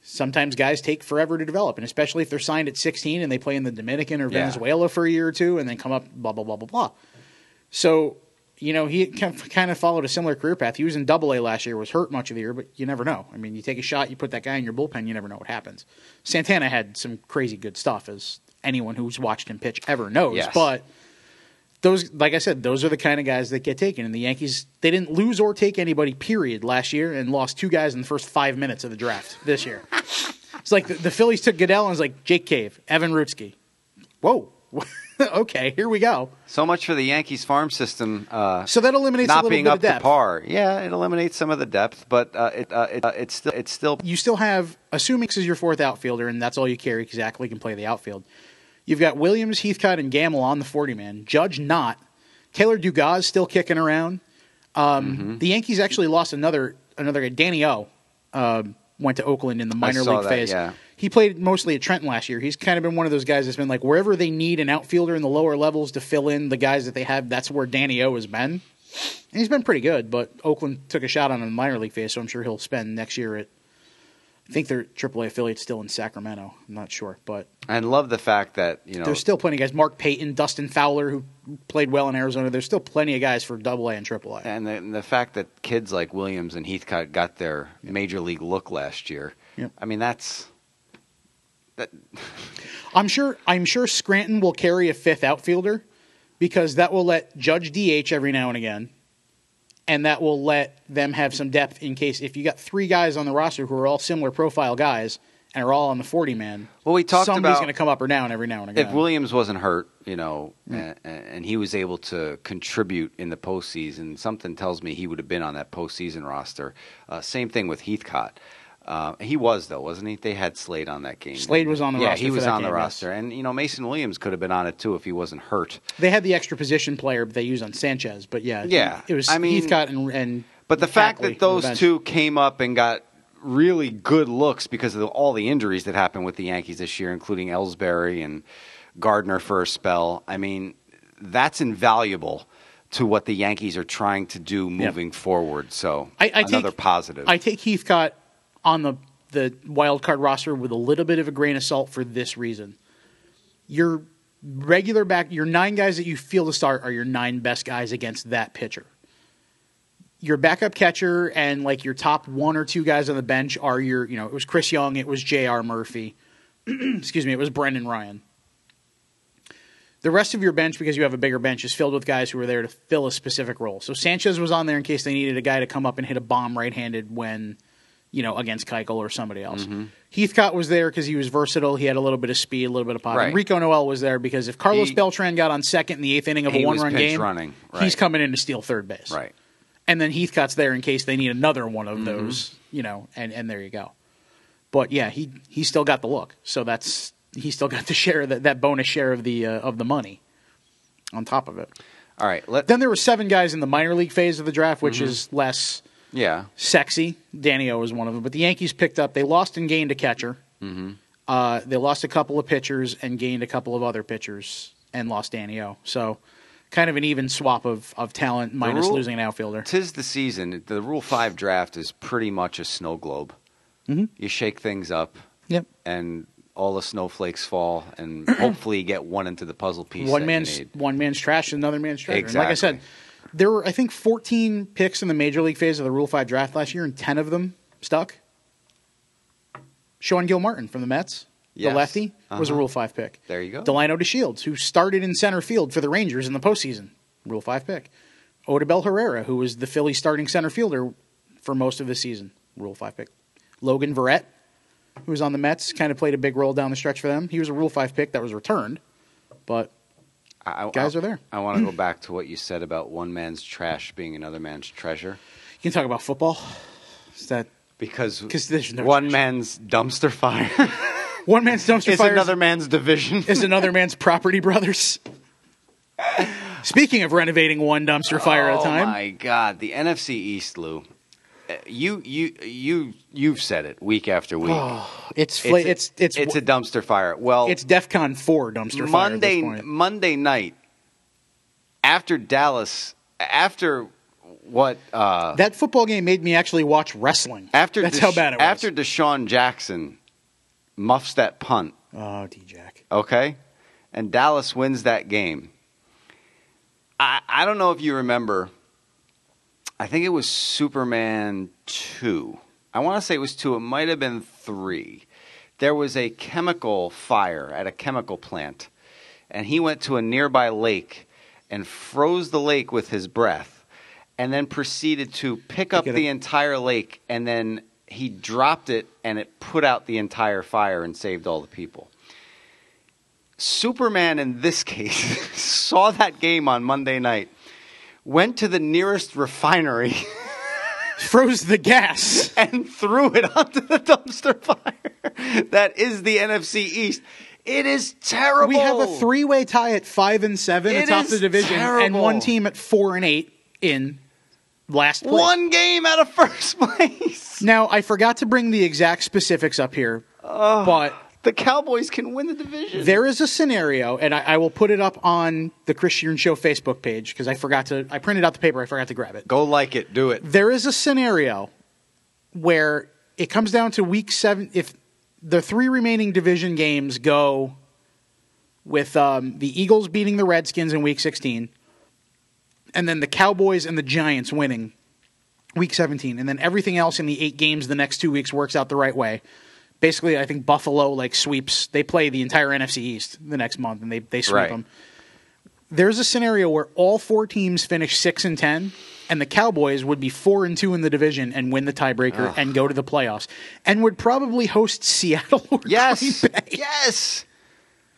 [0.06, 3.38] Sometimes guys take forever to develop, and especially if they're signed at 16 and they
[3.38, 4.39] play in the Dominican or Yeah.
[4.41, 6.91] Venezuela for a year or two, and then come up blah blah blah blah blah.
[7.72, 8.18] So,
[8.60, 10.76] you know, he kind of followed a similar career path.
[10.76, 12.86] He was in Double A last year, was hurt much of the year, but you
[12.86, 13.26] never know.
[13.34, 15.30] I mean, you take a shot, you put that guy in your bullpen, you never
[15.30, 15.86] know what happens.
[16.26, 20.36] Santana had some crazy good stuff, as anyone who's watched him pitch ever knows.
[20.36, 20.51] Yes.
[20.54, 20.84] But
[21.84, 24.05] those, like I said, those are the kind of guys that get taken.
[24.05, 27.69] And the Yankees, they didn't lose or take anybody, period, last year, and lost two
[27.69, 29.84] guys in the first five minutes of the draft this year.
[29.91, 33.53] it's like the, the Phillies took Goeddel and it's like Jake Cave, Evan Rutckyj.
[34.21, 34.49] Whoa.
[35.19, 36.29] okay, here we go.
[36.47, 38.27] So much for the Yankees farm system.
[38.31, 39.99] Uh, So that eliminates a not little being bit up of depth.
[39.99, 40.41] to par.
[40.45, 43.51] Yeah, it eliminates some of the depth, but uh, it, uh, it, uh, it's still
[43.51, 46.77] it's still you still have assuming this is your fourth outfielder and that's all you
[46.77, 48.23] carry because Ackley can play the outfield.
[48.86, 51.25] You've got Williams, Heathcott, and Gamel on the forty man.
[51.25, 51.97] Judge not.
[52.53, 54.19] Taylor Dugas still kicking around.
[54.75, 55.38] Um, Mm-hmm.
[55.39, 57.29] The Yankees actually lost another another guy.
[57.29, 57.88] Danny O
[58.34, 58.63] uh,
[58.99, 60.51] went to Oakland in the minor league that, phase.
[60.51, 60.73] yeah.
[60.95, 62.39] He played mostly at Trenton last year.
[62.39, 64.69] He's kind of been one of those guys that's been like wherever they need an
[64.69, 67.29] outfielder in the lower levels to fill in the guys that they have.
[67.29, 68.61] That's where Danny O has been.
[69.31, 71.79] And he's been pretty good, but Oakland took a shot on him in the minor
[71.79, 73.47] league phase, so I'm sure he'll spend next year at.
[74.50, 76.54] I think their AAA affiliate's still in Sacramento.
[76.68, 79.60] I'm not sure, but and love the fact that you know there's still plenty of
[79.60, 79.74] guys.
[79.74, 81.24] Mark Payton, Dustin Fowler, who
[81.70, 82.50] played well in Arizona.
[82.50, 84.41] There's still plenty of guys for Double A and Triple A.
[84.41, 88.41] and the, and the fact that kids like Williams and Heathcott got their major league
[88.41, 89.34] look last year.
[89.56, 89.72] Yep.
[89.78, 90.48] I mean that's
[91.78, 91.89] that
[92.96, 93.38] I'm sure.
[93.48, 95.86] I'm sure Scranton will carry a fifth outfielder
[96.38, 98.89] because that will let Judge DH every now and again,
[99.88, 103.17] and that will let them have some depth in case if you got three guys
[103.17, 105.19] on the roster who are all similar profile guys
[105.55, 106.67] and are all on the 40 man.
[106.84, 108.88] Well, we talked somebody's about- going to come up or down every now and again.
[108.88, 113.38] if Williams wasn't hurt, you know, and, and he was able to contribute in the
[113.38, 116.73] postseason, something tells me he would have been on that postseason roster.
[117.07, 118.39] Uh, same thing with Heathcott.
[118.86, 120.15] Uh, he was though, wasn't he?
[120.17, 121.38] They had Slade on that game.
[121.38, 122.84] Slade was on the yeah, roster Yeah, he was on the game, yes.
[122.84, 125.41] roster, and you know Mason Williams could have been on it too if he wasn't
[125.41, 125.79] hurt.
[125.99, 129.29] They had the extra position player they used on Sanchez, but yeah, Yeah, it was
[129.29, 132.75] I mean- Heathcott and, and But the fact that those the two came up and
[132.75, 133.03] got
[133.41, 136.99] really good looks because of the, all the injuries that happened with the Yankees this
[136.99, 138.43] year, including Ellsbury and
[138.99, 140.75] Gardner for a spell, I mean,
[141.21, 142.47] that's invaluable
[142.91, 145.71] to what the Yankees are trying to do moving forward.
[145.73, 147.27] So I, I another take, positive.
[147.27, 148.13] I take Heathcott
[148.64, 148.95] on the
[149.32, 152.38] the wild card roster with a little bit of a grain of salt for this
[152.38, 152.76] reason.
[153.68, 154.03] Your
[154.43, 157.91] regular back, your nine guys that you feel to start are your nine best guys
[157.91, 158.86] against that pitcher.
[160.20, 163.80] Your backup catcher and like your top one or two guys on the bench are
[163.80, 165.64] your, you know, it was Chris Young, it was J.R.
[165.64, 166.16] Murphy,
[166.68, 168.22] excuse me, it was Brendan Ryan.
[170.01, 172.30] The rest of your bench, because you have a bigger bench, is filled with guys
[172.30, 173.80] who are there to fill a specific role.
[173.80, 176.05] So Sanchez was on there in case they needed a guy to come up and
[176.05, 177.57] hit a bomb right-handed when,
[178.14, 179.64] you know, against Keuchel or somebody else.
[179.66, 179.86] Mm-hmm.
[180.16, 181.76] Heathcott was there because he was versatile.
[181.76, 183.18] He had a little bit of speed, a little bit of pop.
[183.18, 183.26] Right.
[183.26, 186.16] And Rico Noel was there because if Carlos He- Beltran got on second in the
[186.16, 189.11] eighth inning of a one-run game, running, he's coming in to steal third base.
[189.11, 189.34] right.
[189.88, 191.99] and then Heathcott's there in case they need another one Mm-hmm.
[191.99, 193.91] of those, you know, and and there you go.
[194.72, 198.26] But yeah, he he still got the look, so that's he still got the share
[198.28, 200.22] that that bonus share of the uh, of the money
[201.11, 201.70] on top of it.
[202.20, 204.51] All right, let Then there were seven guys in the minor league phase of the
[204.51, 205.05] draft, which Mm-hmm.
[205.05, 205.82] is less
[206.14, 206.45] yeah.
[206.55, 207.16] sexy.
[207.38, 209.14] Danny O was one of them, but the Yankees picked up.
[209.14, 210.38] They lost and gained a catcher.
[210.61, 210.91] Mm-hmm.
[211.28, 215.09] Uh, they lost a couple of pitchers and gained a couple of other pitchers and
[215.09, 215.78] lost Danny O.
[215.84, 216.18] So,
[216.70, 219.61] kind of an even swap of, of talent minus rule- losing an outfielder.
[219.64, 220.64] Tis the season.
[220.66, 223.34] The Rule Five draft is pretty much a snow globe.
[223.88, 224.09] Mhm.
[224.18, 225.18] You shake things up,
[225.49, 225.66] Yep.
[225.86, 230.09] and all the snowflakes fall, and hopefully you get one into the puzzle piece.
[230.09, 232.26] One man's one man's trash, another man's treasure.
[232.26, 232.89] And like I said, Exactly.
[233.34, 236.27] There were I think 14 picks in the major league phase of the Rule Five
[236.27, 238.15] draft last year, and 10 of them stuck.
[239.99, 241.25] Sean Gilmartin from the Mets,
[241.55, 241.71] Yes.
[241.71, 242.59] the lefty, was a Uh-huh.
[242.59, 243.21] Rule Five pick.
[243.27, 243.63] There you go.
[243.63, 246.89] Delino DeShields, who started in center field for the Rangers in the postseason,
[247.25, 247.89] Rule Five pick.
[248.47, 250.93] Odubel Herrera, who was the Philly starting center fielder
[251.41, 253.07] for most of the season, Rule Five pick.
[253.61, 254.23] Logan Verrett,
[255.05, 257.07] who was on the Mets, kind of played a big role down the stretch for
[257.07, 257.29] them.
[257.29, 258.79] He was a Rule Five pick that was returned,
[259.45, 259.71] but
[260.46, 261.20] I, guys I- are there.
[261.32, 264.39] I want to go back to what you said about one man's trash being another
[264.39, 265.18] man's treasure,
[265.54, 266.38] you can talk about football.
[267.16, 269.12] Is that because there's no one treasure.
[269.14, 270.50] man's dumpster fire
[271.26, 273.24] one man's dumpster is fire another man's division.
[273.28, 275.00] is another man's property brothers?
[276.64, 280.58] Speaking of renovating one dumpster fire at a Oh time, my God, the NFC East,
[280.58, 280.84] Lou.
[281.68, 284.56] You you you you've said it week after week.
[285.16, 287.16] it's fla- it's it's it's a dumpster fire.
[287.18, 289.56] Well, it's DefCon four dumpster Monday fire.
[289.56, 289.66] Point.
[289.66, 290.56] Monday night
[291.84, 293.88] after Dallas after
[294.46, 297.50] what uh That football game made me actually watch wrestling.
[297.54, 298.44] after that's how bad it was.
[298.46, 299.98] after DeSean Jackson
[300.78, 302.86] muffs that punt, oh, D Jack.
[302.91, 303.36] okay?
[303.91, 305.52] And Dallas wins that game.
[307.00, 308.50] I I don't know if you remember
[309.84, 312.39] I think it was Superman 2.
[312.73, 315.03] I want to say it was 2, it might have been 3.
[315.57, 318.69] There was a chemical fire at a chemical plant
[319.29, 321.09] and he went to a nearby lake
[321.49, 323.65] and froze the lake with his breath
[324.17, 329.19] and then proceeded to pick up the entire lake and then he dropped it and
[329.19, 331.89] it put out the entire fire and saved all the people.
[333.38, 337.27] Superman in this case saw that game on Monday night,
[338.06, 339.95] went to the nearest refinery
[340.97, 342.34] Froze the gas.
[342.38, 345.43] and threw it onto the dumpster fire.
[345.51, 347.01] That is the NFC East.
[347.45, 348.47] It is terrible.
[348.47, 352.20] We have a three-way tie at five and seven It atop the division, and one
[352.22, 353.99] team at four and eight in
[354.70, 355.12] last place.
[355.14, 357.41] one game out of first place.
[357.41, 360.93] Now, I forgot to bring the exact specifics up here, but
[361.24, 362.84] The Cowboys can win the division.
[362.84, 366.36] there is a scenario, and I, I will put it up on the Christian Show
[366.36, 367.88] Facebook page because I forgot to.
[367.89, 368.61] I printed out the paper.
[368.61, 369.28] I forgot to grab it.
[369.28, 369.93] Go like it.
[369.93, 370.21] Do it.
[370.24, 371.49] There is a scenario
[372.34, 374.49] where it comes down to week seven.
[374.53, 374.74] If
[375.21, 377.55] the three remaining division games go
[378.65, 381.49] with um, the Eagles beating the Redskins in week 16,
[382.74, 384.74] and then the Cowboys and the Giants winning
[385.55, 388.55] week 17, and then everything else in the eight games the next two weeks works
[388.55, 389.21] out the right way.
[389.84, 391.67] Basically, I think Buffalo like sweeps.
[391.67, 394.49] They play the entire NFC East the next month, and they they sweep Right.
[394.49, 394.65] them.
[395.69, 398.71] There's a scenario where all four teams finish six and ten,
[399.09, 402.34] and the Cowboys would be four and two in the division and win the tiebreaker
[402.38, 403.27] and go to the playoffs,
[403.65, 405.45] and would probably host Seattle.
[405.51, 406.23] Or Yes.
[406.49, 407.25] Yes.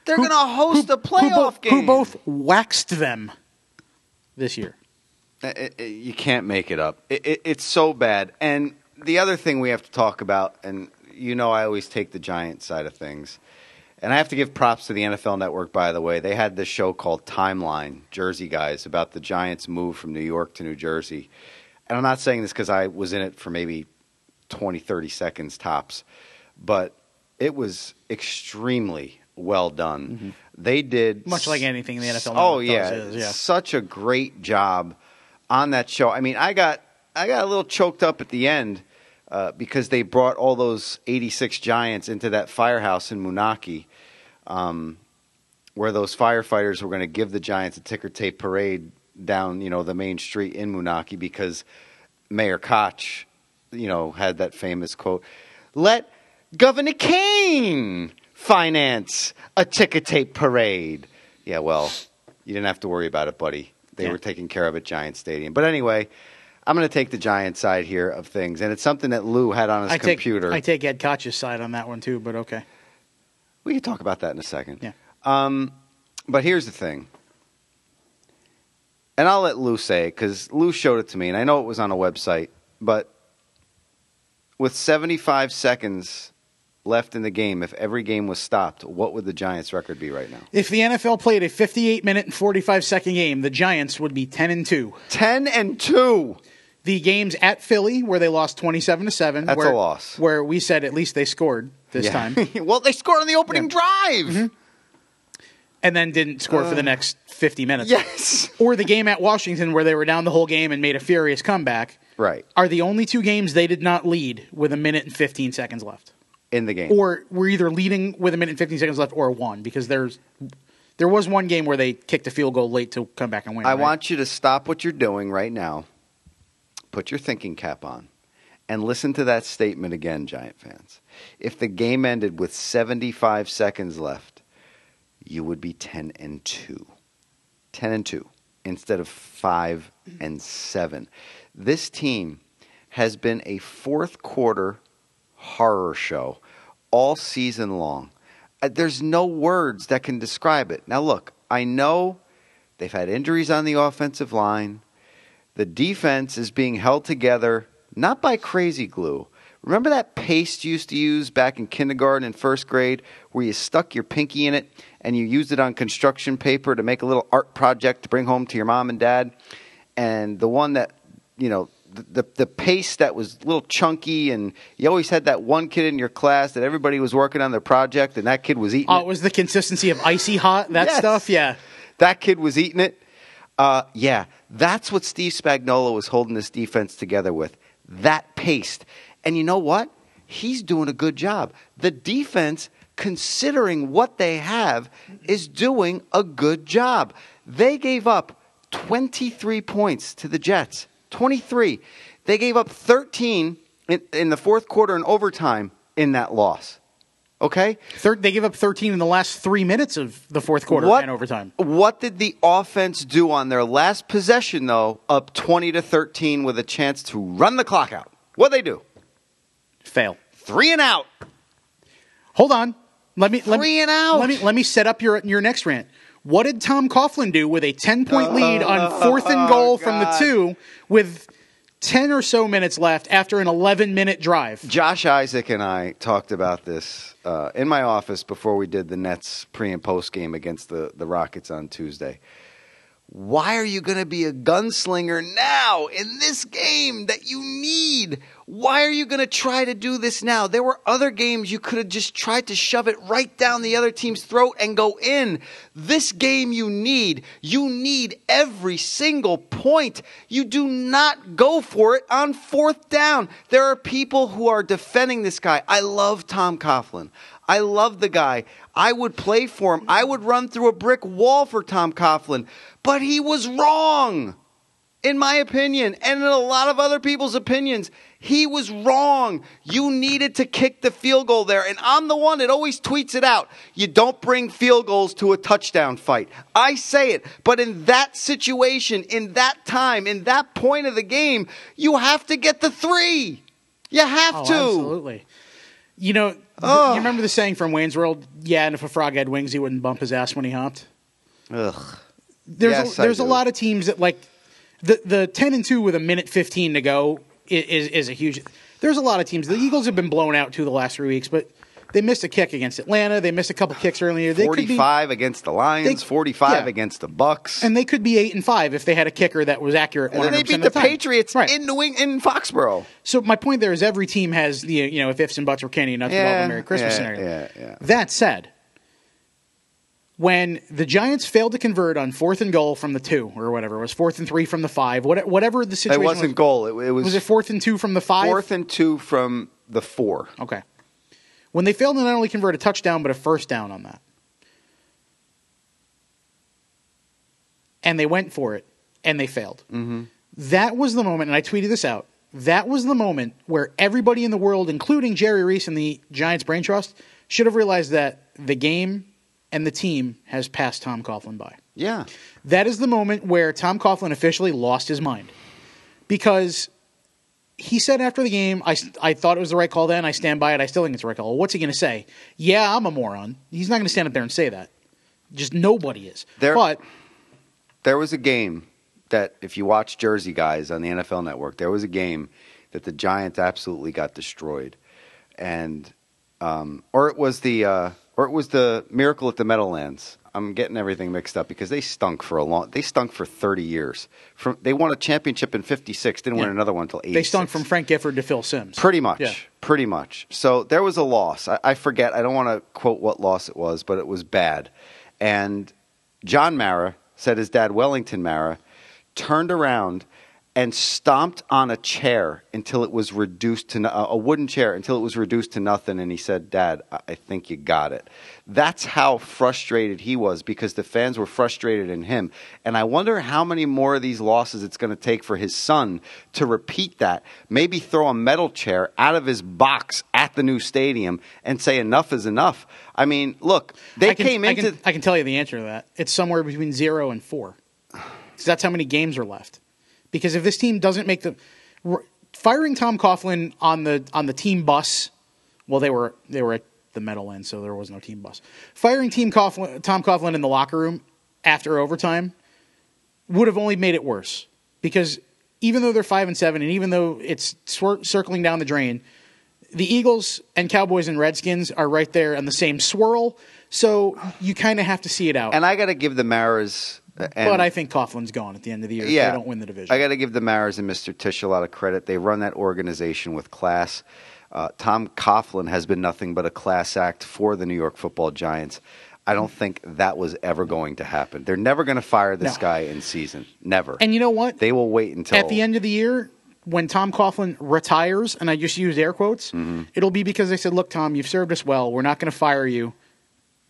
[0.05, 1.79] They're going to host who- a playoff who, game.
[1.81, 3.31] who both waxed them
[4.35, 4.75] this year.
[5.43, 7.03] Uh, it- it- you can't make it up.
[7.11, 8.31] It, it, it's so bad.
[8.41, 8.73] And
[9.03, 12.19] the other thing we have to talk about, and you know, I always take the
[12.19, 13.39] Giant side of things,
[13.99, 15.71] and I have to give props to the NFL Network.
[15.71, 19.97] By the way, they had this show called Timeline, Jersey guys, about the Giants' move
[19.97, 21.29] from New York to New Jersey.
[21.87, 23.85] And I'm not saying this because I was in it for maybe
[24.49, 26.03] 20, 30 seconds tops,
[26.61, 26.93] but
[27.39, 30.33] it was extremely well done.
[30.57, 31.29] They did Mm-hmm.
[31.29, 33.31] Much like anything in the NFL Oh yeah, is, yeah.
[33.31, 34.95] such a great job
[35.49, 36.09] on that show.
[36.09, 36.81] I mean, I got
[37.15, 38.81] I got a little choked up at the end
[39.29, 43.85] uh, because they brought all those '86 Giants into that firehouse in Moonachie,
[44.47, 44.97] um,
[45.73, 48.91] where those firefighters were going to give the Giants a ticker tape parade
[49.23, 51.63] down, you know, the main street in Moonachie because
[52.29, 53.25] Mayor Koch,
[53.71, 55.23] you know, had that famous quote:
[55.73, 56.09] "Let
[56.55, 61.07] Governor Kean finance a ticker tape parade."
[61.45, 61.91] Yeah, well,
[62.45, 63.71] you didn't have to worry about it, buddy.
[63.95, 64.11] They Yeah.
[64.11, 65.53] were taking care of at Giant Stadium.
[65.53, 66.09] But anyway,
[66.67, 69.51] I'm going to take the Giants side here of things, and it's something that Lou
[69.51, 70.51] had on his I take computer.
[70.51, 72.63] I take Ed Koch's side on that one too, but okay.
[73.63, 74.79] We can talk about that in a second.
[74.81, 74.91] Yeah.
[75.23, 75.71] Um,
[76.27, 77.07] but here's the thing.
[79.17, 81.59] and I'll let Lou say it because Lou showed it to me, and I know
[81.59, 82.49] it was on a website,
[82.81, 83.09] but
[84.57, 86.31] with 75 seconds
[86.83, 90.11] left in the game, if every game was stopped, what would the Giants' record be
[90.11, 90.39] right now?
[90.51, 94.25] If the NFL played a 58 minute and 45 second game, the Giants would be
[94.25, 94.93] 10 and 2.
[95.09, 96.37] 10 and 2.
[96.85, 99.45] The games at Philly, where they lost 27 to 7.
[99.45, 100.17] That's where, a loss.
[100.17, 102.11] Where we said at least they scored this Yeah.
[102.11, 102.35] time.
[102.65, 104.25] well, they scored on the opening drive.
[104.25, 104.45] Mm-hmm.
[105.83, 107.89] and then didn't score for the uh, next 50 minutes.
[107.91, 108.49] Yes.
[108.59, 110.99] Or the game at Washington where they were down the whole game and made a
[110.99, 112.45] furious comeback Right.
[112.55, 115.83] are the only two games they did not lead with a minute and 15 seconds
[115.83, 116.13] left.
[116.51, 116.91] In the game.
[116.91, 120.19] Or we're either leading with a minute and 15 seconds left or won because there's
[120.97, 123.57] there was one game where they kicked a field goal late to come back and
[123.57, 123.65] win.
[123.65, 123.79] I right?
[123.79, 125.83] want you to stop what you're doing right now,
[126.95, 128.07] put your thinking cap on,
[128.69, 131.01] and listen to that statement again, Giant fans.
[131.39, 134.43] If the game ended with 75 seconds left,
[135.21, 136.87] you would be 10 and 2.
[137.73, 138.29] 10 and 2
[138.63, 139.91] instead of 5
[140.21, 141.09] and 7.
[141.53, 142.39] This team
[142.91, 144.79] has been a fourth quarter
[145.35, 146.37] horror show
[146.91, 148.09] all season long.
[148.61, 150.81] Uh, There's no words that can describe it.
[150.87, 152.19] Now, look, I know
[152.77, 154.79] they've had injuries on the offensive line.
[155.55, 159.27] The defense is being held together not by crazy glue.
[159.63, 163.01] Remember that paste you used to use back in kindergarten and first grade
[163.31, 164.69] where you stuck your pinky in it
[165.01, 168.25] and you used it on construction paper to make a little art project to bring
[168.25, 169.31] home to your mom and dad?
[169.97, 170.91] And the one that,
[171.37, 175.25] you know, the, the, the paste that was a little chunky, and you always had
[175.25, 178.43] that one kid in your class that everybody was working on their project, and that
[178.43, 179.01] kid was eating Oh, it.
[179.01, 180.97] it was the consistency of icy hot, that Yes.
[180.97, 181.29] stuff?
[181.29, 181.55] Yeah.
[181.99, 183.01] That kid was eating it.
[183.57, 187.57] Uh, yeah, that's what Steve Spagnuolo was holding this defense together with.
[187.87, 188.79] That pace.
[189.23, 189.89] And you know what?
[190.27, 191.53] He's doing a good job.
[191.77, 194.89] The defense, considering what they have,
[195.23, 197.13] is doing a good job.
[197.45, 198.41] They gave up
[198.71, 200.87] 23 points to the Jets.
[201.11, 201.79] 23.
[202.25, 206.79] They gave up 13 in, in the fourth quarter and overtime in that loss.
[207.41, 207.77] Okay?
[208.01, 211.11] They gave up 13 in the last three minutes of the fourth quarter what, and
[211.11, 211.51] overtime.
[211.57, 216.57] What did the offense do on their last possession, though, up 20 to 13 with
[216.57, 218.11] a chance to run the clock out?
[218.35, 218.81] What'd they do?
[219.83, 220.17] Fail.
[220.33, 221.07] Three and out.
[222.33, 222.75] Hold on.
[223.17, 224.19] Let me let Three me, and out.
[224.19, 225.87] Let me let me set up your your next rant.
[226.23, 229.99] What did Tom Coughlin do with a 10 point lead on fourth and goal from
[229.99, 230.55] the Oh, two
[230.89, 231.29] with
[231.81, 234.67] 10 or so minutes left after an 11 minute drive?
[234.67, 238.97] Josh Isaac and I talked about this uh, in my office before we did the
[238.97, 242.19] Nets pre and post game against the, the Rockets on Tuesday.
[243.07, 248.19] Why are you going to be a gunslinger now in this game that you need?
[248.47, 250.47] Why are you going to try to do this now?
[250.47, 253.75] There were other games you could have just tried to shove it right down the
[253.75, 255.39] other team's throat and go in.
[255.75, 257.23] This game you need.
[257.41, 260.01] You need every single point.
[260.27, 263.29] You do not go for it on fourth down.
[263.49, 265.61] There are people who are defending this guy.
[265.67, 267.11] I love Tom Coughlin.
[267.47, 268.45] I love the guy.
[268.73, 269.85] I would play for him.
[269.87, 272.47] I would run through a brick wall for Tom Coughlin.
[272.83, 274.35] But he was wrong,
[275.03, 277.91] in my opinion, and in a lot of other people's opinions.
[278.17, 279.43] He was wrong.
[279.63, 281.63] You needed to kick the field goal there.
[281.63, 283.47] And I'm the one that always tweets it out.
[283.75, 286.27] You don't bring field goals to a touchdown fight.
[286.55, 287.23] I say it.
[287.43, 292.25] But in that situation, in that time, in that point of the game, you have
[292.25, 293.43] to get the three.
[293.91, 294.53] You have Oh, to.
[294.53, 295.25] absolutely.
[295.97, 296.35] You know, Ugh.
[296.35, 296.95] you oh.
[296.97, 298.25] remember the saying from Wayne's World?
[298.41, 300.87] Yeah, and if a frog had wings, he wouldn't bump his ass when he hopped.
[301.51, 301.97] Ugh.
[302.47, 304.19] There's Yes, a, there's a lot of teams that like
[304.81, 307.19] the the ten and two with a minute fifteen to go
[307.49, 308.41] i- is is a huge.
[308.81, 309.47] There's a lot of teams.
[309.47, 311.49] The Eagles have been blown out too the last three weeks, but
[311.93, 313.21] they missed a kick against Atlanta.
[313.21, 314.33] They missed a couple kicks earlier.
[314.33, 316.69] They could be, 45 against the Lions, They- 45 yeah.
[316.69, 317.63] against the Bucks.
[317.63, 320.13] and they could be eight and five if they had a kicker that was accurate.
[320.13, 320.83] And then 100% they beat the, time.
[320.83, 321.49] Patriots Right.
[321.51, 322.85] in New Eng- in Foxborough.
[323.03, 325.63] So my point there is every team has the you know if ifs and buts
[325.63, 327.21] were candy nuts yeah, Merry Christmas yeah, scenario.
[327.21, 327.75] yeah, yeah.
[327.81, 328.49] That said,
[330.17, 333.77] when the Giants failed to convert on fourth and goal from the two or whatever
[333.77, 336.01] it was fourth and three from the five, what- whatever the situation.
[336.01, 336.65] It wasn't was, goal.
[336.67, 338.27] It, it was, was it fourth and two from the five?
[338.27, 340.29] fourth and two from the four.
[340.39, 340.61] Okay.
[341.55, 344.01] When they failed to not only convert a touchdown but a first down on that,
[347.81, 348.65] and they went for it
[349.05, 349.63] and they failed.
[349.71, 350.03] Mm-hmm.
[350.35, 352.07] That was the moment, and I tweeted this out.
[352.33, 356.43] That was the moment where everybody in the world, including Jerry Reese and the Giants
[356.43, 359.05] Brain Trust, should have realized that the game
[359.53, 361.55] and the team has passed Tom Coughlin by.
[361.73, 362.03] Yeah.
[362.43, 365.31] That is the moment where Tom Coughlin officially lost his mind.
[366.09, 366.67] Because
[367.57, 370.03] he said after the game, I, I thought it was the right call then.
[370.05, 370.61] I stand by it.
[370.61, 371.37] I still think it's the right call.
[371.37, 372.05] What's he going to say?
[372.37, 373.37] Yeah, I'm a moron.
[373.51, 374.69] He's not going to stand up there and say that.
[375.33, 376.25] Just nobody is.
[376.39, 376.79] There- but
[377.83, 378.67] There was a game
[379.09, 382.29] that if you watch Jersey Guys on the NFL Network, there was a game
[382.71, 384.75] that the Giants absolutely got destroyed,
[385.37, 385.93] and
[386.41, 390.17] um, or it was the uh, or it was the Miracle at the Meadowlands.
[390.35, 392.69] I'm getting everything mixed up because they stunk for a long.
[392.71, 394.09] They stunk for 30 years.
[394.35, 397.13] From they won a championship in '56, didn't win another one until '86.
[397.15, 398.77] They stunk from Frank Gifford to Phil Simms.
[398.77, 399.21] Pretty much.
[399.21, 399.33] Yeah.
[399.61, 400.27] Pretty much.
[400.29, 401.47] So there was a loss.
[401.47, 402.13] I, I forget.
[402.13, 404.69] I don't want to quote what loss it was, but it was bad.
[405.19, 405.71] And
[406.23, 408.59] John Mara said his dad, Wellington Mara,
[409.15, 410.05] turned around
[410.57, 414.95] and stomped on a chair until it was reduced to no- a wooden chair until
[414.95, 415.99] it was reduced to nothing.
[415.99, 418.09] And he said, "Dad, I think you got it."
[418.47, 422.31] That's how frustrated he was because the fans were frustrated in him.
[422.63, 425.53] And I wonder how many more of these losses it's going to take for his
[425.53, 425.99] son
[426.33, 427.23] to repeat that.
[427.49, 431.79] Maybe throw a metal chair out of his box at the new stadium and say,
[431.79, 435.17] "Enough is enough." I mean, look, they I can, came I can, I can tell
[435.17, 435.87] you the answer to that.
[435.97, 437.57] It's somewhere between zero and four.
[437.91, 439.59] 'Cause that's how many games are left.
[440.15, 441.35] Because if this team doesn't make the
[442.31, 445.09] firing Tom Coughlin on the on the team bus,
[445.67, 446.63] well, they were they were at
[446.93, 448.41] the metal end, so there was no team bus.
[448.73, 451.01] Firing team Coughlin, Tom Coughlin in the locker room
[451.43, 452.31] after overtime
[453.27, 454.47] would have only made it worse.
[454.81, 455.19] Because
[455.59, 459.01] even though they're five and seven, and even though it's swir- circling down the drain,
[459.73, 463.37] the Eagles and Cowboys and Redskins are right there on the same swirl.
[463.69, 465.53] So you kind of have to see it out.
[465.53, 467.01] and I got to give the Maras.
[467.17, 469.05] And, but I think Coughlin's gone at the end of the year.
[469.05, 469.93] yeah, if they don't win the division.
[469.95, 471.17] I got to give the Maras and Mr.
[471.17, 472.05] Tisch a lot of credit.
[472.05, 474.03] They run that organization with class.
[474.51, 478.31] Uh, Tom Coughlin has been nothing but a class act for the New York Football
[478.31, 478.81] Giants.
[479.27, 481.45] I don't think that was ever going to happen.
[481.45, 482.61] They're never going to fire this No.
[482.61, 483.45] guy in season.
[483.63, 483.97] Never.
[483.99, 484.59] and you know what?
[484.59, 486.29] they will wait until at the end of the year,
[486.65, 489.83] when Tom Coughlin retires, and I just use air quotes, Mm-hmm.
[489.95, 491.91] it'll be because they said, "Look, Tom, you've served us well.
[491.91, 492.93] We're not going to fire you,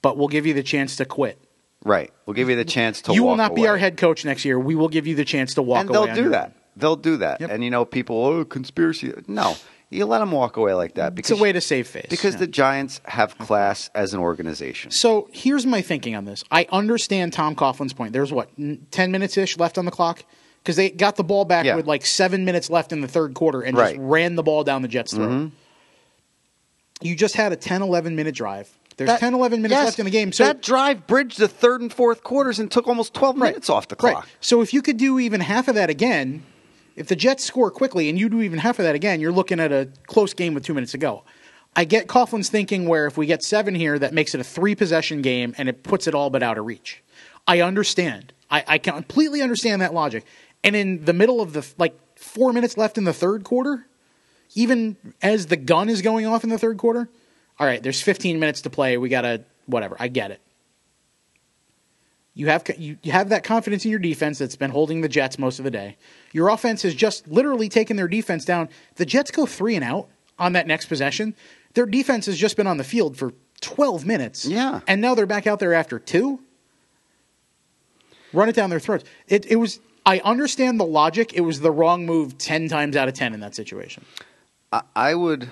[0.02, 1.39] but we'll give you the chance to quit.
[1.86, 2.12] Right.
[2.26, 3.14] We'll give you the chance to.
[3.14, 4.60] you will not be our head coach next year.
[4.60, 6.48] We will give you the chance to walk and they'll do that.
[6.48, 7.40] own." They'll do that.
[7.40, 7.52] Yep.
[7.52, 9.14] And you know, people, oh, conspiracy.
[9.28, 9.56] No,
[9.90, 12.08] you let them walk away like that Because, It's a way to save face.
[12.10, 12.40] because Yeah.
[12.42, 14.92] the Giants have class as an organization.
[14.92, 16.44] So here's my thinking on this.
[16.52, 18.12] I understand Tom Coughlin's point.
[18.12, 18.50] There's what
[18.92, 20.24] ten minutes ish left on the clock
[20.64, 21.76] because they got the ball back Yeah.
[21.76, 23.94] with like seven minutes left in the third quarter and Right.
[23.94, 24.02] Mm-hmm.
[24.04, 25.52] just ran the ball down the Jets' throat.
[27.02, 28.70] You just had a 10, 11 minute drive.
[28.98, 30.32] There's That- 10, 11 minutes yes, left in the game.
[30.32, 33.50] So that drive bridged the third and fourth quarters and took almost twelve Right.
[33.50, 34.16] minutes off the clock.
[34.16, 34.24] Right.
[34.39, 36.43] So if you could do even half of that again,
[36.96, 39.60] if the Jets score quickly and you do even half of that again, you're looking
[39.60, 41.24] at a close game with two minutes to go.
[41.76, 44.76] I get Coughlin's thinking where if we get seven here, that makes it a three
[44.76, 47.04] possession game and it puts it all but out of reach.
[47.46, 48.32] I understand.
[48.50, 50.24] I, I completely understand that logic.
[50.64, 53.88] And in the middle of the like four minutes left in the third quarter,
[54.56, 57.10] even as the gun is going off in the third quarter,
[57.60, 58.97] all right, there's 15 minutes to play.
[58.97, 59.95] We got to whatever.
[59.99, 60.41] I get it.
[62.34, 65.39] You have you, you have that confidence in your defense that's been holding the Jets
[65.39, 65.95] most of the day.
[66.34, 68.68] Your offense has just literally taken their defense down.
[68.95, 71.34] The Jets go three and out on that next possession.
[71.76, 74.45] Their defense has just been on the field for 12 minutes.
[74.45, 74.82] Yeah.
[74.86, 76.41] And now they're back out there after two.
[78.34, 79.06] Run it down their throats.
[79.28, 79.80] It, it was.
[80.06, 81.34] I understand the logic.
[81.34, 84.06] It was the wrong move 10 times out of 10 in that situation.
[84.74, 85.49] I, I would.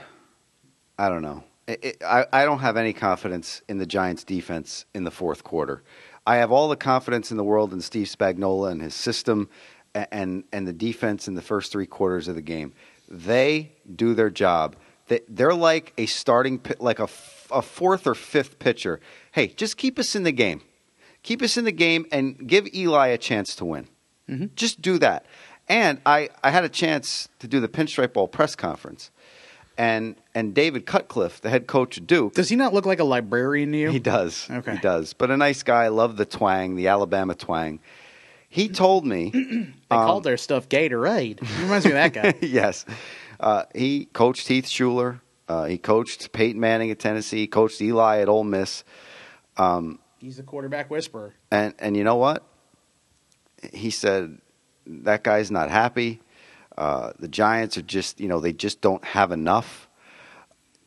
[0.99, 1.45] I don't know.
[1.68, 5.82] It, I, I don't have any confidence in the Giants' defense in the fourth quarter.
[6.26, 9.49] I have all the confidence in the world in Steve Spagnuolo and his system,
[9.95, 12.74] a- and and the defense in the first three quarters of the game.
[13.09, 14.76] They do their job.
[15.07, 18.99] They, they're like a starting, like a fourth or fifth pitcher.
[19.32, 20.61] Hey, just keep us in the game.
[21.24, 23.88] Keep us in the game and give Eli a chance to win.
[24.30, 24.47] Mm-hmm.
[24.55, 25.26] Just do that.
[25.70, 29.11] And I, I had a chance to do the Pinstripe Bowl press conference.
[29.78, 33.04] And and David Cutcliffe, the head coach of Duke, Does he not look like a
[33.04, 33.90] librarian to you?
[33.90, 34.48] he does.
[34.50, 34.74] Okay.
[34.74, 35.14] He does.
[35.14, 37.80] But a nice guy, love the twang, the Alabama twang.
[38.50, 41.44] He told me They called their stuff Gatorade.
[41.44, 42.36] He reminds me of that guy.
[42.46, 42.86] yes.
[43.40, 45.22] Uh, he coached Heath Shuler.
[45.48, 47.40] Uh, he coached Peyton Manning at Tennessee.
[47.40, 48.84] He coached Eli at Ole Miss.
[50.20, 51.34] He's the quarterback whisperer.
[51.52, 52.44] And and you know what?
[53.74, 54.38] He said
[54.86, 56.22] that guy's not happy.
[56.78, 59.88] Uh, the Giants are just you know they just don't have enough.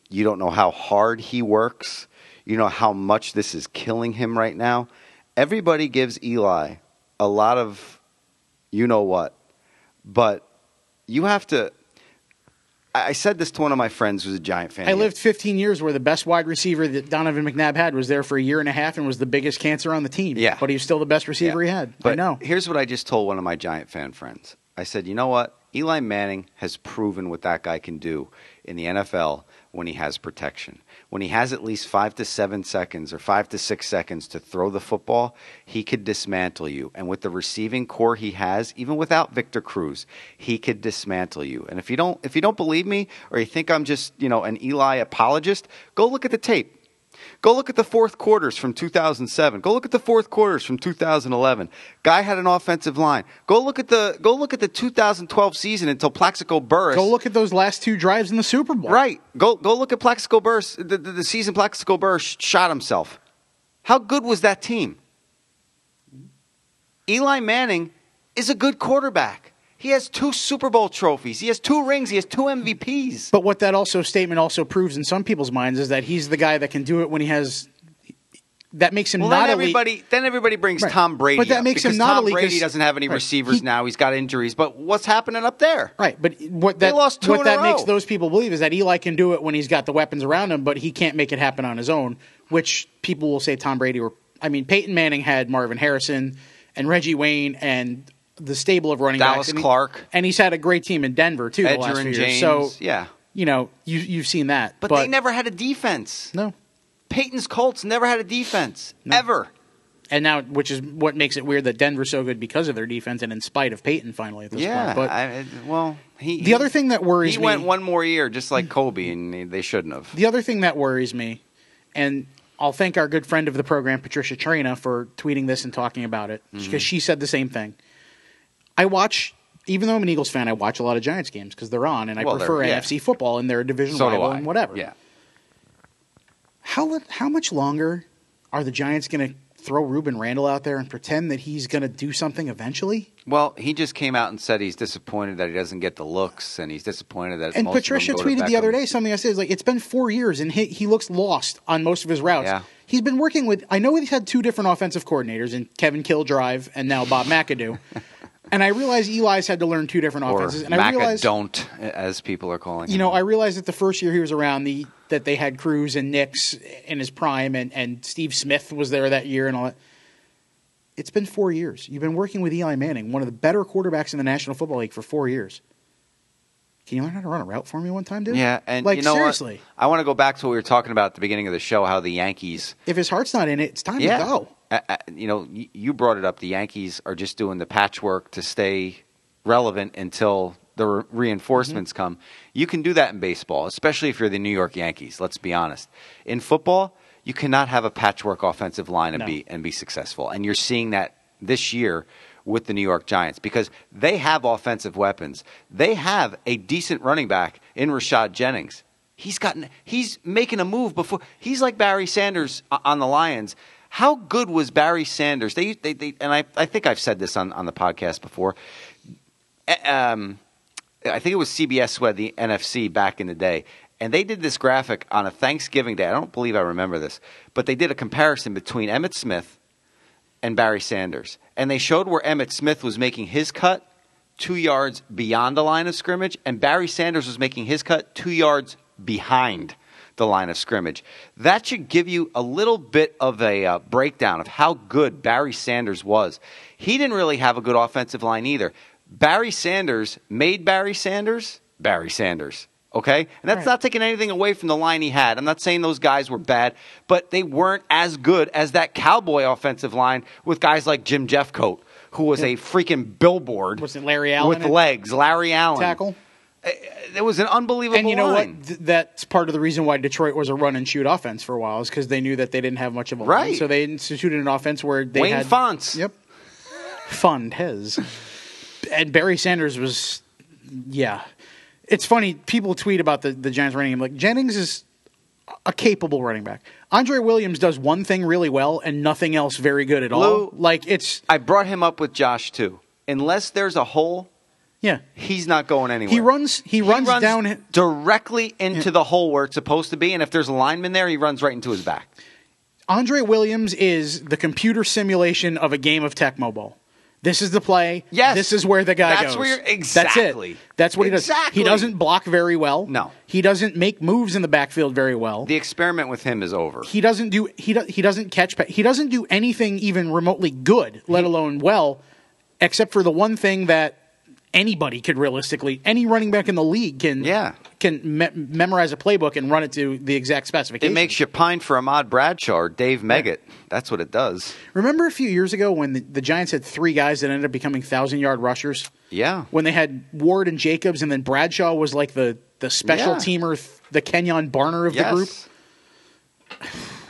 [0.09, 2.07] You don't know how hard he works.
[2.45, 4.87] You know how much this is killing him right now.
[5.35, 6.75] Everybody gives Eli
[7.19, 7.99] a lot of
[8.71, 9.33] you know what,
[10.05, 10.47] but
[11.07, 11.71] you have to.
[12.95, 14.89] I said this to one of my friends who's a Giant fan.
[14.89, 18.23] I lived 15 years where the best wide receiver that Donovan McNabb had was there
[18.23, 20.35] for a year and a half and was the biggest cancer on the team.
[20.35, 20.57] Yeah.
[20.59, 21.69] But he was still the best receiver Yeah.
[21.71, 21.93] he had.
[21.99, 22.39] But I know.
[22.41, 24.55] Here's what I just told one of my Giant fan friends.
[24.75, 25.55] I said, you know what?
[25.77, 28.29] Eli Manning has proven what that guy can do
[28.63, 30.81] in the NFL when he has protection.
[31.09, 34.39] When he has at least five to seven seconds or five to six seconds to
[34.39, 36.91] throw the football, he could dismantle you.
[36.95, 41.67] And with the receiving corps he has, even without Victor Cruz, he could dismantle you.
[41.69, 44.29] And if you don't if you don't believe me or you think I'm just, you
[44.29, 46.76] know, an Eli apologist, go look at the tape.
[47.41, 49.61] Go look at the fourth quarters from 2007.
[49.61, 51.69] Go look at the fourth quarters from 2011.
[52.03, 53.23] Guy had an offensive line.
[53.45, 56.95] Go look at the go look at the 2012 season until Plaxico Burress.
[56.95, 58.89] Go look at those last two drives in the Super Bowl.
[58.89, 59.21] Right.
[59.37, 60.75] Go go look at Plaxico Burress.
[60.75, 63.19] The, the, the season Plaxico Burress shot himself.
[63.83, 64.97] How good was that team?
[67.09, 67.91] Eli Manning
[68.35, 69.53] is a good quarterback.
[69.79, 71.39] He has two Super Bowl trophies.
[71.39, 72.09] He has two rings.
[72.09, 73.29] He has two MVPs.
[73.31, 76.37] But what that also statement also proves in some people's minds is that he's the
[76.37, 77.69] guy that can do it when he has.
[78.73, 79.63] That makes him Well, not then elite.
[79.75, 80.91] everybody then everybody brings Right.
[80.91, 81.37] Tom Brady.
[81.37, 83.13] But that makes him not Tom elite Brady doesn't have any right.
[83.15, 83.85] receivers He- now.
[83.85, 84.55] He's got injuries.
[84.55, 85.93] But what's happening up there?
[85.97, 88.97] Right, but what that lost two what that makes those people believe is that Eli
[88.97, 91.39] can do it when he's got the weapons around him, but he can't make it
[91.39, 92.17] happen on his own.
[92.49, 96.37] Which people will say Tom Brady or I mean Peyton Manning had Marvin Harrison
[96.75, 98.03] and Reggie Wayne and
[98.39, 99.49] the stable of running Dallas backs.
[99.49, 100.01] and he- Clark.
[100.13, 101.63] and he's had a great team in Denver too.
[101.63, 102.39] the last few years.
[102.39, 103.07] So yeah.
[103.33, 106.31] you know you you've seen that, But, they never had a defense.
[106.33, 106.53] no.
[107.09, 108.93] Peyton's Colts never had a defense.
[109.09, 109.47] Ever.
[110.11, 112.85] And now, which is what makes it weird that Denver's so good because of their
[112.85, 114.93] defense and in spite of Peyton finally at this Yeah.
[114.93, 114.95] point.
[114.95, 117.33] But I, well, he, the he- other thing that worries me.
[117.35, 120.13] he me, went one more year, just like Kobe, and they shouldn't have.
[120.15, 121.43] The other thing that worries me,
[121.95, 122.27] and
[122.59, 126.03] I'll thank our good friend of the program, Patricia Trina, for tweeting this and talking
[126.05, 126.77] about it because Mm-hmm.
[126.77, 127.73] she said the same thing.
[128.77, 129.33] I watch,
[129.65, 131.87] even though I'm an Eagles fan, I watch a lot of Giants games because they're
[131.87, 132.79] on, and I Well, prefer yeah.
[132.79, 134.77] NFC football, and they're a division So rival and whatever.
[134.77, 134.93] Yeah.
[136.61, 138.05] How how much longer
[138.51, 141.81] are the Giants going to throw Rueben Randle out there and pretend that he's going
[141.81, 143.11] to do something eventually?
[143.25, 146.59] Well, he just came out and said he's disappointed that he doesn't get the looks,
[146.59, 147.55] and he's disappointed that.
[147.55, 149.63] And most of them Patricia tweeted the other day something I said is like it's
[149.63, 152.45] been four years and he, he looks lost on most of his routes.
[152.45, 152.61] Yeah.
[152.85, 156.69] He's been working with I know he's had two different offensive coordinators in Kevin Gilbride
[156.75, 157.79] and now Bob McAdoo.
[158.51, 160.63] and I realized Eli's had to learn two different offenses.
[160.63, 162.89] And I Maca realized don't, as people are calling.
[162.89, 162.99] you him.
[162.99, 165.95] know, I realized that the first year he was around the that they had Cruz
[165.95, 166.53] and Nicks
[166.85, 169.75] in his prime and, and Steve Smith was there that year and all that.
[170.97, 171.87] It's been four years.
[171.87, 174.79] You've been working with Eli Manning, one of the better quarterbacks in the National Football
[174.79, 175.61] League for four years.
[176.87, 178.37] Can you learn how to run a route for me one time, dude?
[178.37, 179.83] Yeah, and like you know seriously, what?
[179.83, 181.53] I want to go back to what we were talking about at the beginning of
[181.53, 181.83] the show.
[181.83, 184.47] How the Yankees, if his heart's not in it, it's time yeah, to go.
[185.13, 186.39] You know, you brought it up.
[186.39, 189.03] The Yankees are just doing the patchwork to stay
[189.45, 191.97] relevant until the re- reinforcements Mm-hmm.
[192.03, 192.17] come.
[192.53, 195.19] You can do that in baseball, especially if you're the New York Yankees.
[195.21, 195.89] Let's be honest.
[196.25, 199.25] In football, you cannot have a patchwork offensive line and No.
[199.25, 200.29] be and be successful.
[200.29, 202.05] And you're seeing that this year
[202.45, 205.43] with the New York Giants because they have offensive weapons.
[205.69, 208.83] They have a decent running back in Rashad Jennings.
[209.15, 213.55] He's gotten he's making a move before he's like Barry Sanders on the Lions.
[213.97, 215.55] How good was Barry Sanders?
[215.55, 218.53] They, they, they and I, I think I've said this on, on the podcast before.
[219.83, 220.37] Um,
[221.03, 223.65] I think it was CBS who had the NFC back in the day,
[223.99, 226.05] and they did this graphic on a Thanksgiving day.
[226.05, 227.19] I don't believe I remember this,
[227.55, 229.57] but they did a comparison between Emmitt Smith
[230.43, 233.83] and Barry Sanders, and they showed where Emmitt Smith was making his cut
[234.37, 238.29] two yards beyond the line of scrimmage, and Barry Sanders was making his cut two
[238.29, 239.73] yards behind
[240.17, 241.03] the line of scrimmage.
[241.37, 245.53] That should give you a little bit of a uh, breakdown of how good Barry
[245.53, 246.39] Sanders was.
[246.75, 248.73] He didn't really have a good offensive line either.
[249.09, 252.67] Barry Sanders made Barry Sanders Barry Sanders.
[252.95, 253.19] Okay?
[253.19, 253.65] And that's Right.
[253.73, 255.37] not taking anything away from the line he had.
[255.37, 256.73] I'm not saying those guys were bad,
[257.07, 261.79] but they weren't as good as that Cowboy offensive line with guys like Jim Jeffcoat,
[262.11, 265.13] who was a freaking billboard Was it Larry Allen with legs.
[265.13, 265.79] Larry Allen.
[265.79, 266.15] Tackle.
[267.15, 268.57] It was an unbelievable And you know line.
[268.57, 268.67] what?
[268.67, 271.55] Th- that's part of the reason why Detroit was a run and shoot offense for
[271.55, 273.29] a while, is because they knew that they didn't have much of a line.
[273.29, 273.57] Right.
[273.57, 275.95] So they instituted an offense where they Wayne had Fontes.
[275.95, 276.11] Yep.
[277.07, 277.99] Fontes.
[278.91, 280.21] and Barry Sanders was,
[280.89, 281.21] yeah.
[281.87, 282.33] It's funny.
[282.33, 283.99] People tweet about the, the Giants running game.
[283.99, 284.83] Like, Jennings is
[285.65, 286.61] a capable running back.
[286.91, 290.49] Andre Williams does one thing really well and nothing else very good at all.
[290.53, 292.81] Like, it's, I brought him up with Josh too.
[293.07, 294.29] Unless there's a hole,
[294.81, 294.99] yeah.
[295.13, 296.13] he's not going anywhere.
[296.13, 297.65] He runs, he runs, down.
[297.71, 301.07] directly into the hole where it's supposed to be, and if there's a lineman there,
[301.07, 302.07] he runs right into his back.
[302.89, 306.77] Andre Williams is the computer simulation of a game of Tecmo Bowl.
[307.23, 308.05] This is the play.
[308.11, 308.35] Yes.
[308.35, 309.37] This is where the guy That's goes.
[309.37, 310.57] where you're- That's it.
[310.77, 311.23] That's what he does.
[311.23, 311.61] Exactly.
[311.61, 312.85] He doesn't block very well.
[312.85, 313.11] No.
[313.25, 315.45] He doesn't make moves in the backfield very well.
[315.45, 316.83] The experiment with him is over.
[316.83, 321.01] he doesn't do he do, he doesn't catch he doesn't do anything even remotely good,
[321.07, 322.01] let alone well,
[322.61, 323.97] except for the one thing that
[324.53, 327.53] anybody could realistically any running back in the league can Yeah.
[327.79, 330.91] can me- memorize a playbook and run it to the exact specification.
[330.91, 333.37] It makes you pine for Ahmad Bradshaw or Dave Meggett.
[333.69, 334.55] That's what it does.
[334.73, 337.51] Remember a few years ago when the, the Giants had three guys that ended up
[337.51, 338.89] becoming thousand yard rushers?
[339.09, 339.45] Yeah.
[339.51, 343.17] When they had Ward and Jacobs, and then Bradshaw was like the the special Yeah.
[343.19, 345.27] teamer, the Kenjon Barner of the group.
[345.29, 345.49] Yes.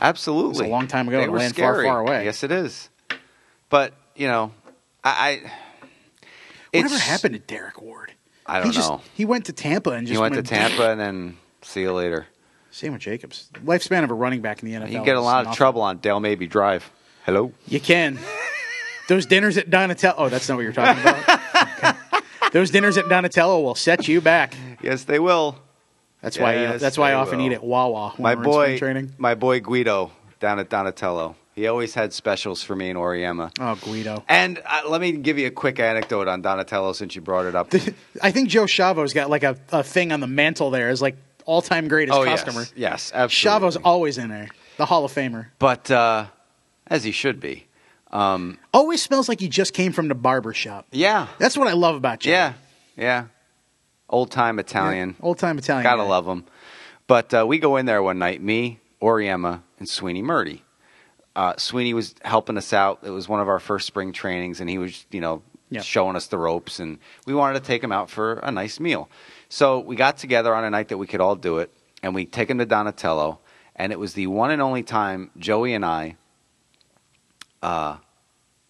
[0.00, 0.50] Absolutely.
[0.50, 2.24] It's a long time ago They a were land far, far away.
[2.24, 2.88] Yes, it is.
[3.70, 4.52] But you know,
[5.04, 5.10] I.
[5.44, 5.52] I
[6.72, 8.12] Whatever happened to Derrick Ward?
[8.46, 9.00] I he don't just, know.
[9.14, 12.26] He went to Tampa and just He went to Tampa and then see you later.
[12.70, 13.50] Same with Jacobs.
[13.64, 14.92] Lifespan of a running back in the NFL.
[14.92, 16.90] You get a lot of trouble on Dale Mabry Drive.
[17.24, 17.52] Hello.
[17.66, 18.18] You can.
[19.08, 20.14] Those dinners at Donatello.
[20.18, 21.40] Oh, that's not what you're talking about.
[21.78, 21.92] Okay.
[22.52, 24.54] Those dinners at Donatello will set you back.
[24.80, 25.58] Yes, they will.
[26.22, 26.54] That's why.
[26.54, 27.46] Yes, that's why I often will.
[27.46, 28.14] eat at Wawa.
[28.16, 29.12] When My boy, training.
[29.18, 31.36] my boy Guido down at Donatello.
[31.58, 33.50] He always had specials for me in Auriemma.
[33.58, 34.22] Oh, Guido.
[34.28, 37.56] And uh, let me give you a quick anecdote on Donatello since you brought it
[37.56, 37.74] up.
[38.22, 41.16] I think Joe Chavo's got like a, a thing on the mantle there as like
[41.46, 42.60] all time greatest oh customer.
[42.60, 43.58] yes, yes, absolutely.
[43.60, 44.48] Chavo's always in there.
[44.76, 45.46] The Hall of Famer.
[45.58, 46.26] but uh,
[46.86, 47.66] as he should be.
[48.12, 50.86] Um, Always smells like he just came from the barber shop.
[50.92, 52.30] yeah, That's what I love about Joe.
[52.30, 52.52] yeah,
[52.96, 53.24] yeah.
[54.08, 55.16] Old time Italian.
[55.20, 55.82] Old time Italian.
[55.82, 56.08] Gotta guy.
[56.08, 56.44] love him.
[57.08, 60.60] But uh, we go in there one night, me, Auriemma, and Sweeny Murti.
[61.36, 63.00] Uh, Sweeny was helping us out.
[63.02, 65.82] It was one of our first spring trainings, and he was, you know, Yeah.
[65.82, 69.08] showing us the ropes, and we wanted to take him out for a nice meal.
[69.48, 71.70] So we got together on a night that we could all do it,
[72.02, 73.38] and we take him to Donatello,
[73.76, 76.16] and it was the one and only time Joey and I
[77.62, 77.96] uh,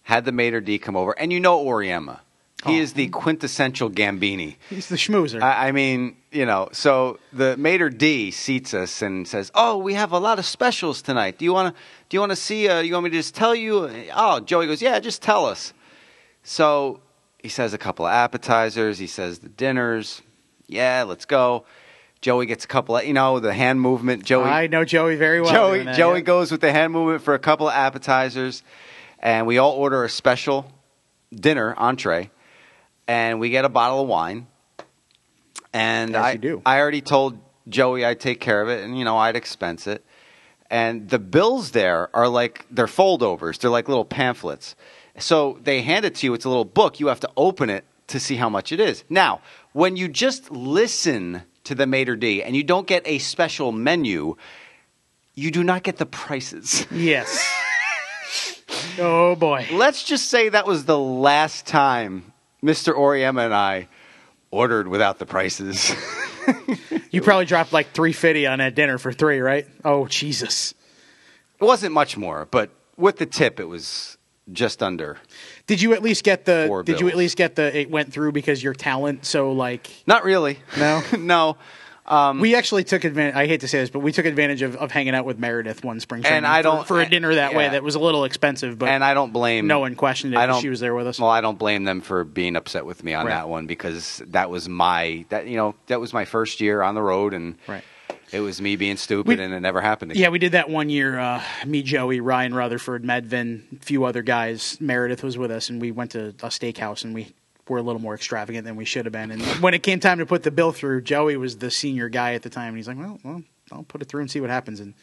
[0.03, 2.21] had the Mater d come over, and you know Auriemma.
[2.67, 2.83] He Oh.
[2.83, 4.57] is the quintessential Gambini.
[4.69, 5.41] He's the schmoozer.
[5.41, 9.95] I, I mean, you know, so the Mater d seats us and says, "Oh, we
[9.95, 11.39] have a lot of specials tonight.
[11.39, 11.81] Do you want to?
[12.09, 12.69] Do you want to see?
[12.69, 15.73] Uh, you want me to just tell you?" Oh, Joey goes, "Yeah, just tell us."
[16.43, 17.01] So
[17.39, 18.99] he says a couple of appetizers.
[18.99, 20.23] He says the dinners.
[20.67, 21.65] Yeah, let's go.
[22.21, 24.25] Joey gets a couple of, you know, the hand movement.
[24.25, 25.53] Joey, I know Joey very well.
[25.53, 26.25] Joey, that, Joey yeah.
[26.25, 28.65] goes with the hand movement for a couple of appetizers,
[29.21, 30.71] and we all order a special
[31.33, 32.31] dinner entree,
[33.07, 34.49] and we get a bottle of wine.
[35.73, 36.63] And As I, you do.
[36.67, 37.39] I already told
[37.69, 40.05] Joey I'd take care of it, and you know I'd expense it.
[40.71, 44.77] And the bills there are like they're foldovers; they're like little pamphlets.
[45.19, 47.01] So they hand it to you; it's a little book.
[47.01, 49.05] You have to open it to see how much it is.
[49.09, 49.41] Now,
[49.73, 54.37] when you just listen to the Mater d and you don't get a special menu,
[55.35, 56.87] you do not get the prices.
[56.91, 57.47] Yes.
[58.99, 59.67] oh boy.
[59.73, 62.95] Let's just say that was the last time Mr.
[62.95, 63.89] Auriemma and I
[64.51, 65.95] ordered without the prices.
[67.11, 69.67] You probably dropped like three fifty on that dinner for three, right?
[69.85, 70.75] Oh Jesus.
[71.61, 74.19] it wasn't much more, but with the tip, it was
[74.53, 75.19] just under.
[75.67, 76.65] Did you at least get the?
[76.69, 77.77] Four did you at least get the?
[77.81, 79.25] It went through because your talent.
[79.25, 80.59] So like, Not really.
[80.77, 81.03] No?
[81.19, 81.57] no.
[82.09, 83.35] Um, we actually took advantage.
[83.35, 85.85] I hate to say this, but we took advantage of, of hanging out with Meredith
[85.85, 86.25] one spring.
[86.25, 87.65] And I for- don't- for, a dinner that way.
[87.65, 87.71] yeah.
[87.71, 89.67] That was a little expensive, but and I don't blame.
[89.67, 90.39] no one questioned it.
[90.39, 90.61] I don't.
[90.63, 91.21] She was there with us.
[91.21, 93.33] Well, I don't blame them for being upset with me on Right.
[93.35, 96.95] that one because that was my that you know that was my first year on
[96.95, 97.85] the road and Right.
[98.33, 100.23] it was me being stupid We- and it never happened again.
[100.23, 101.19] Yeah, we did that one year.
[101.19, 104.79] Uh, me, Joey, Ryan Rutherford, Medvin, a few other guys.
[104.81, 107.35] Meredith was with us, and we went to a steakhouse, and we
[107.69, 109.31] were a little more extravagant than we should have been.
[109.31, 112.35] And when it came time to put the bill through, Joey was the senior guy
[112.35, 113.43] at the time, and he's like, "Well, well,
[113.73, 114.95] I'll put it through and see what happens." And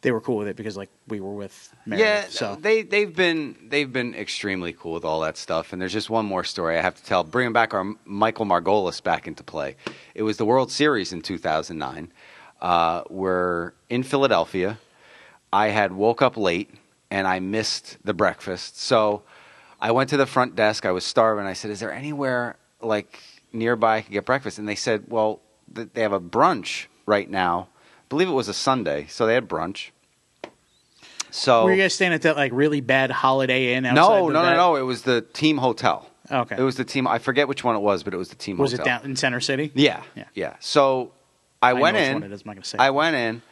[0.00, 2.06] they were cool with it because like we were with Meredith.
[2.06, 5.72] Yeah, so they they've been they've been extremely cool with all that stuff.
[5.72, 9.02] And there's just one more story I have to tell, bringing back our Michael Margolis
[9.02, 9.76] back into play.
[10.14, 12.12] It was the World Series in 2009.
[12.60, 14.78] Uh, we're in Philadelphia.
[15.52, 16.70] I had woke up late
[17.10, 19.22] and I missed the breakfast, so
[19.80, 20.84] I went to the front desk.
[20.86, 21.44] I was starving.
[21.46, 23.20] I said, "Is there anywhere like
[23.52, 25.40] nearby I could get breakfast?" And they said, "Well,
[25.74, 29.34] th- they have a brunch right now." I believe it was a Sunday, so they
[29.34, 29.90] had brunch.
[31.30, 33.84] So were you guys staying at that like really bad Holiday Inn?
[33.84, 34.76] Outside no, no, no, no.
[34.76, 36.08] It was the team hotel.
[36.30, 36.56] Okay.
[36.58, 37.06] It was the team.
[37.06, 39.16] I forget which one it was, but it was the team Was it down in
[39.16, 39.70] Center City?
[39.74, 40.24] Yeah, Yeah.
[40.34, 41.12] yeah, So
[41.62, 42.14] I, know went which in.
[42.14, 42.78] one it is, I'm not gonna say.
[42.78, 43.42] I went in.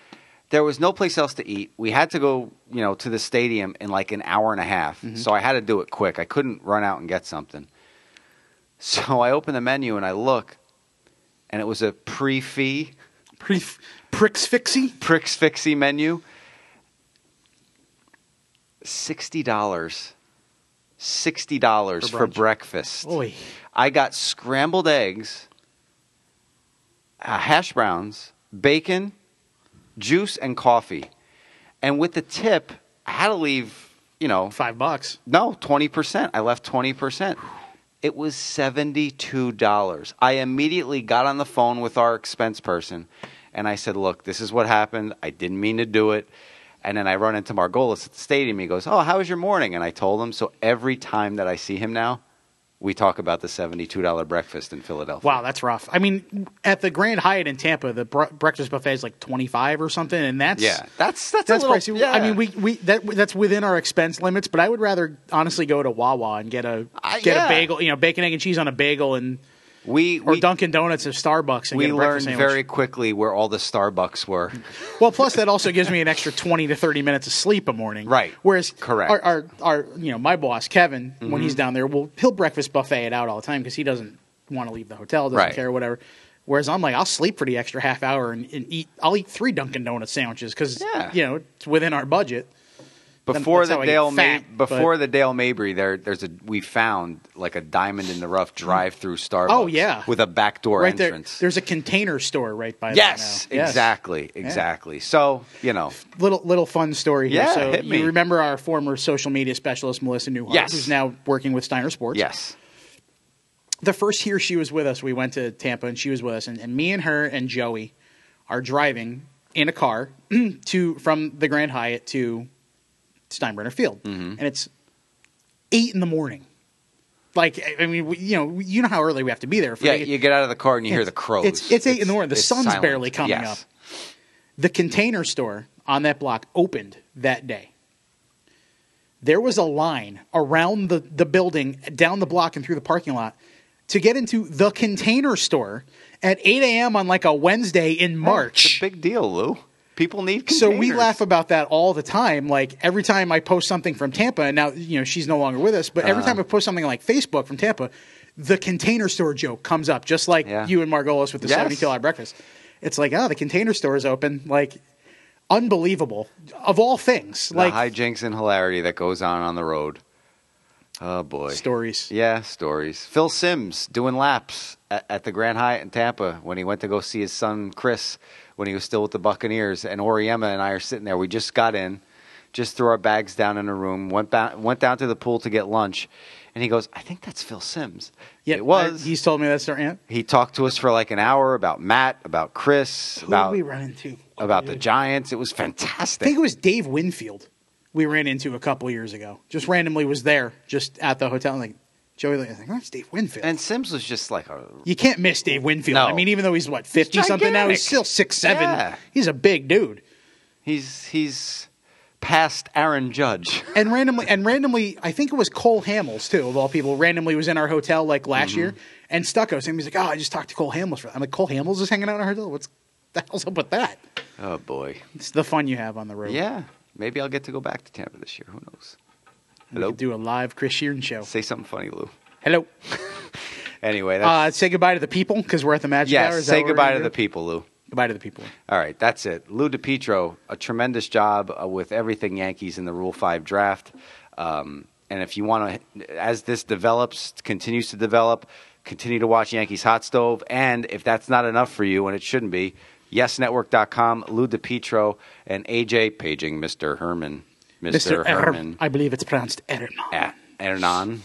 [0.51, 1.73] There was no place else to eat.
[1.77, 4.65] We had to go, you know, to the stadium in like an hour and a
[4.65, 5.03] half.
[5.03, 5.17] Mm-hmm.
[5.17, 6.19] So I had to do it quick.
[6.19, 7.67] I couldn't run out and get something.
[8.79, 10.59] So I open the menu and I look,
[11.49, 12.91] and it was a pre-fee
[13.39, 13.63] Pre-
[14.11, 14.89] Pricks Fixie?
[14.89, 16.23] Prix Fixie menu.
[18.83, 20.15] Sixty dollars.
[20.99, 23.07] Sixty dollars For for, breakfast.
[23.07, 23.35] Oy.
[23.75, 25.49] I got scrambled eggs,
[27.21, 29.13] uh, hash browns, bacon,
[29.99, 31.11] juice, and coffee.
[31.83, 32.73] And with the tip,
[33.05, 33.83] I had to leave.
[34.19, 35.19] You know, Five bucks.
[35.27, 36.31] no twenty percent.
[36.33, 37.39] I left twenty percent.
[38.03, 40.13] It was $72.
[40.21, 43.09] I immediately got on the phone with our expense person
[43.53, 45.15] and I said, Look, this is what happened.
[45.23, 46.29] I didn't mean to do it.
[46.85, 48.59] And then I run into Margolis at the stadium.
[48.59, 49.75] He goes, Oh, how was your morning?
[49.75, 50.33] And I told him.
[50.33, 52.21] So every time that I see him now,
[52.79, 55.27] we talk about the $72 breakfast in Philadelphia.
[55.27, 55.89] Wow, that's rough.
[55.91, 59.47] I mean, at the Grand Hyatt in Tampa, the bre- breakfast buffet is like twenty
[59.47, 61.99] five or something, and that's Yeah, that's that's, that's a little, pricey.
[61.99, 62.13] Yeah.
[62.13, 65.65] I mean, we, we that that's within our expense limits, but I would rather honestly
[65.65, 67.47] go to Wawa and get a I- get yeah.
[67.47, 69.39] a bagel, you know, bacon, egg, and cheese on a bagel, and
[69.87, 73.57] we or we, Dunkin' Donuts or Starbucks and we learned very quickly where all the
[73.59, 74.53] Starbucks were.
[75.01, 77.73] Well, plus that also gives me an extra twenty to thirty minutes of sleep a
[77.73, 78.09] morning.
[78.09, 78.33] Right.
[78.43, 79.13] Whereas Correct.
[79.13, 79.27] Mm-hmm.
[79.27, 82.73] Our, our, our you know my boss Kevin when he's down there, will he'll breakfast
[82.73, 84.19] buffet it out all the time because he doesn't
[84.51, 85.55] want to leave the hotel, doesn't Right.
[85.55, 85.99] care whatever.
[86.47, 88.89] Whereas I'm like I'll sleep for the extra half hour and, and eat.
[89.03, 91.11] I'll eat three Dunkin' Donuts sandwiches because Yeah.
[91.13, 92.49] you know it's within our budget.
[93.27, 97.21] Before the Dale May, fat, before but- the Dale Mabry, there there's a we found
[97.35, 99.47] like a diamond in the rough drive-through Starbucks.
[99.51, 100.05] Oh, yeah.
[100.07, 101.39] with a backdoor right entrance.
[101.39, 103.63] there, there's a container store right by yes, there now.
[103.65, 103.71] Yes.
[103.71, 105.01] exactly, exactly.
[105.01, 107.43] So you know, little little fun story here.
[107.43, 107.99] Yeah, so hit me.
[107.99, 110.71] you remember our former social media specialist Melissa Newhart, Yes.
[110.73, 112.19] who's now working with Steiner Sports.
[112.21, 112.57] yes,
[113.83, 116.35] the first year she was with us, we went to Tampa and she was with
[116.35, 117.93] us, and, and me and her and Joey
[118.49, 120.11] are driving in a car
[120.67, 122.47] to from the Grand Hyatt to
[123.31, 124.31] Steinbrenner Field, Mm-hmm.
[124.39, 124.69] and it's
[125.73, 126.47] eight in the morning.
[127.35, 129.77] Like I mean, we, you know, you know how early we have to be there.
[129.77, 129.97] For yeah.
[129.99, 131.45] the- You get out of the car and you hear the it's- crows.
[131.45, 132.31] It's it's eight in the morning.
[132.31, 132.83] The sun's silent.
[132.83, 133.63] barely coming Yes.
[133.63, 133.69] up.
[134.59, 137.73] The container store on that block opened that day.
[139.23, 143.15] There was a line around the, the building, down the block, and through the parking
[143.15, 143.37] lot
[143.89, 145.85] to get into the container store
[146.23, 146.97] at 8 a.m.
[146.97, 148.79] on like a Wednesday in It's March.
[148.79, 149.59] a big deal, Lou.
[149.97, 152.49] People need So we laugh about that all the time.
[152.49, 155.59] Like every time I post something from Tampa, and now you know she's no longer
[155.59, 156.11] with us, but Uh-huh.
[156.11, 157.91] every time I post something like Facebook from Tampa,
[158.37, 160.67] the container store joke comes up, just like Yeah.
[160.67, 161.57] you and Margolis with the Yes.
[161.59, 162.35] 70 hour breakfast.
[162.83, 164.43] It's like, oh, the container store is open.
[164.45, 164.75] Like,
[165.49, 166.29] unbelievable.
[166.63, 170.01] Of all things, the like hijinks and hilarity that goes on on the road.
[171.01, 172.11] Oh boy, stories.
[172.11, 173.05] Yeah, stories.
[173.05, 176.89] Phil Simms doing laps at, at the Grand Hyatt in Tampa when he went to
[176.89, 178.19] go see his son Chris
[178.57, 179.85] when he was still with the Buccaneers.
[179.85, 181.17] And Auriemma and I are sitting there.
[181.19, 182.01] We just got in,
[182.53, 185.39] just threw our bags down in a room, went ba- went down to the pool
[185.41, 186.09] to get lunch,
[186.55, 188.13] and he goes, "I think that's Phil Simms."
[188.45, 189.03] Yeah, it was.
[189.05, 189.99] I- he's told me that's their aunt.
[190.09, 193.63] he talked to us for like an hour about Matt, about Chris, Who about we
[193.63, 194.17] run into?
[194.39, 195.33] about the Giants.
[195.33, 196.23] It was fantastic.
[196.23, 197.49] I think it was Dave Winfield.
[197.93, 199.41] We ran into a couple years ago.
[199.49, 201.57] Just randomly was there, just at the hotel.
[201.59, 201.75] Like
[202.17, 203.45] Joey, like, that's Dave Winfield.
[203.45, 205.97] and Simms was just like a You can't miss Dave Winfield.
[205.97, 206.07] No.
[206.07, 208.63] I mean, even though he's what fifty something now, he's still six seven.
[208.65, 208.97] Yeah.
[209.13, 210.01] He's a big dude.
[210.63, 211.69] he's he's
[212.21, 213.63] past Aaron Judge.
[213.77, 216.97] And randomly, and randomly, I think it was Cole Hamels too, of all people.
[216.97, 218.59] Randomly was in our hotel like last Mm-hmm.
[218.61, 218.75] year,
[219.11, 221.31] and Stucco and he's like, "Oh, I just talked to Cole Hamels." For I'm like,
[221.31, 222.51] Cole Hamels is hanging out in our hotel.
[222.51, 222.69] What's
[223.13, 223.99] the hell's up with that?
[224.39, 224.97] Oh boy.
[225.15, 226.31] It's the fun you have on the road.
[226.33, 226.63] Yeah,
[226.97, 228.47] maybe I'll get to go back to Tampa this year.
[228.49, 228.97] Who knows?
[229.73, 229.89] We Hello.
[229.89, 231.23] could do a live Chris Shearn show.
[231.23, 232.09] Say something funny, Lou.
[232.43, 232.67] Hello.
[233.83, 236.35] Anyway, Uh, say goodbye to the people because we're at the Magic Hour.
[236.37, 236.47] yes.
[236.47, 237.63] Say goodbye to the people, Lou.
[237.91, 238.43] Goodbye to the people.
[238.71, 239.49] All right, that's it.
[239.51, 243.93] Lou DiPietro, a tremendous job uh, with everything Yankees in the Rule Five draft.
[244.39, 248.47] Um, and if you want to, as this develops, continues to develop,
[248.85, 250.43] continue to watch Yankees Hot Stove.
[250.49, 252.75] And if that's not enough for you, and it shouldn't be,
[253.13, 256.99] YesNetwork.com, Lou DiPietro, and AJ paging Mr.
[256.99, 257.45] Herman.
[257.95, 258.19] Mr.
[258.21, 258.77] Er- Herman.
[258.81, 259.89] I believe it's pronounced Erman.
[260.13, 261.23] Ah, Hernan.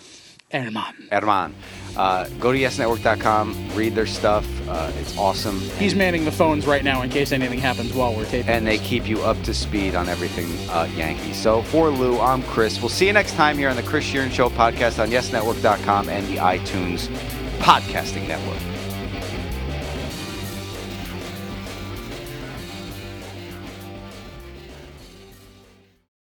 [0.52, 0.84] Herman.
[1.12, 1.56] Herman.
[1.96, 4.46] Uh, go to YesNetwork.com, read their stuff.
[4.68, 5.60] Uh, it's awesome.
[5.78, 8.50] He's manning the phones right now in case anything happens while we're taping.
[8.50, 8.88] and they this.
[8.88, 11.36] keep you up to speed on everything uh, Yankees.
[11.38, 12.80] So for Lou, I'm Chris.
[12.82, 16.26] We'll see you next time here on the Chris Shearn Show podcast on YesNetwork.com and
[16.28, 17.08] the iTunes
[17.60, 18.71] podcasting network.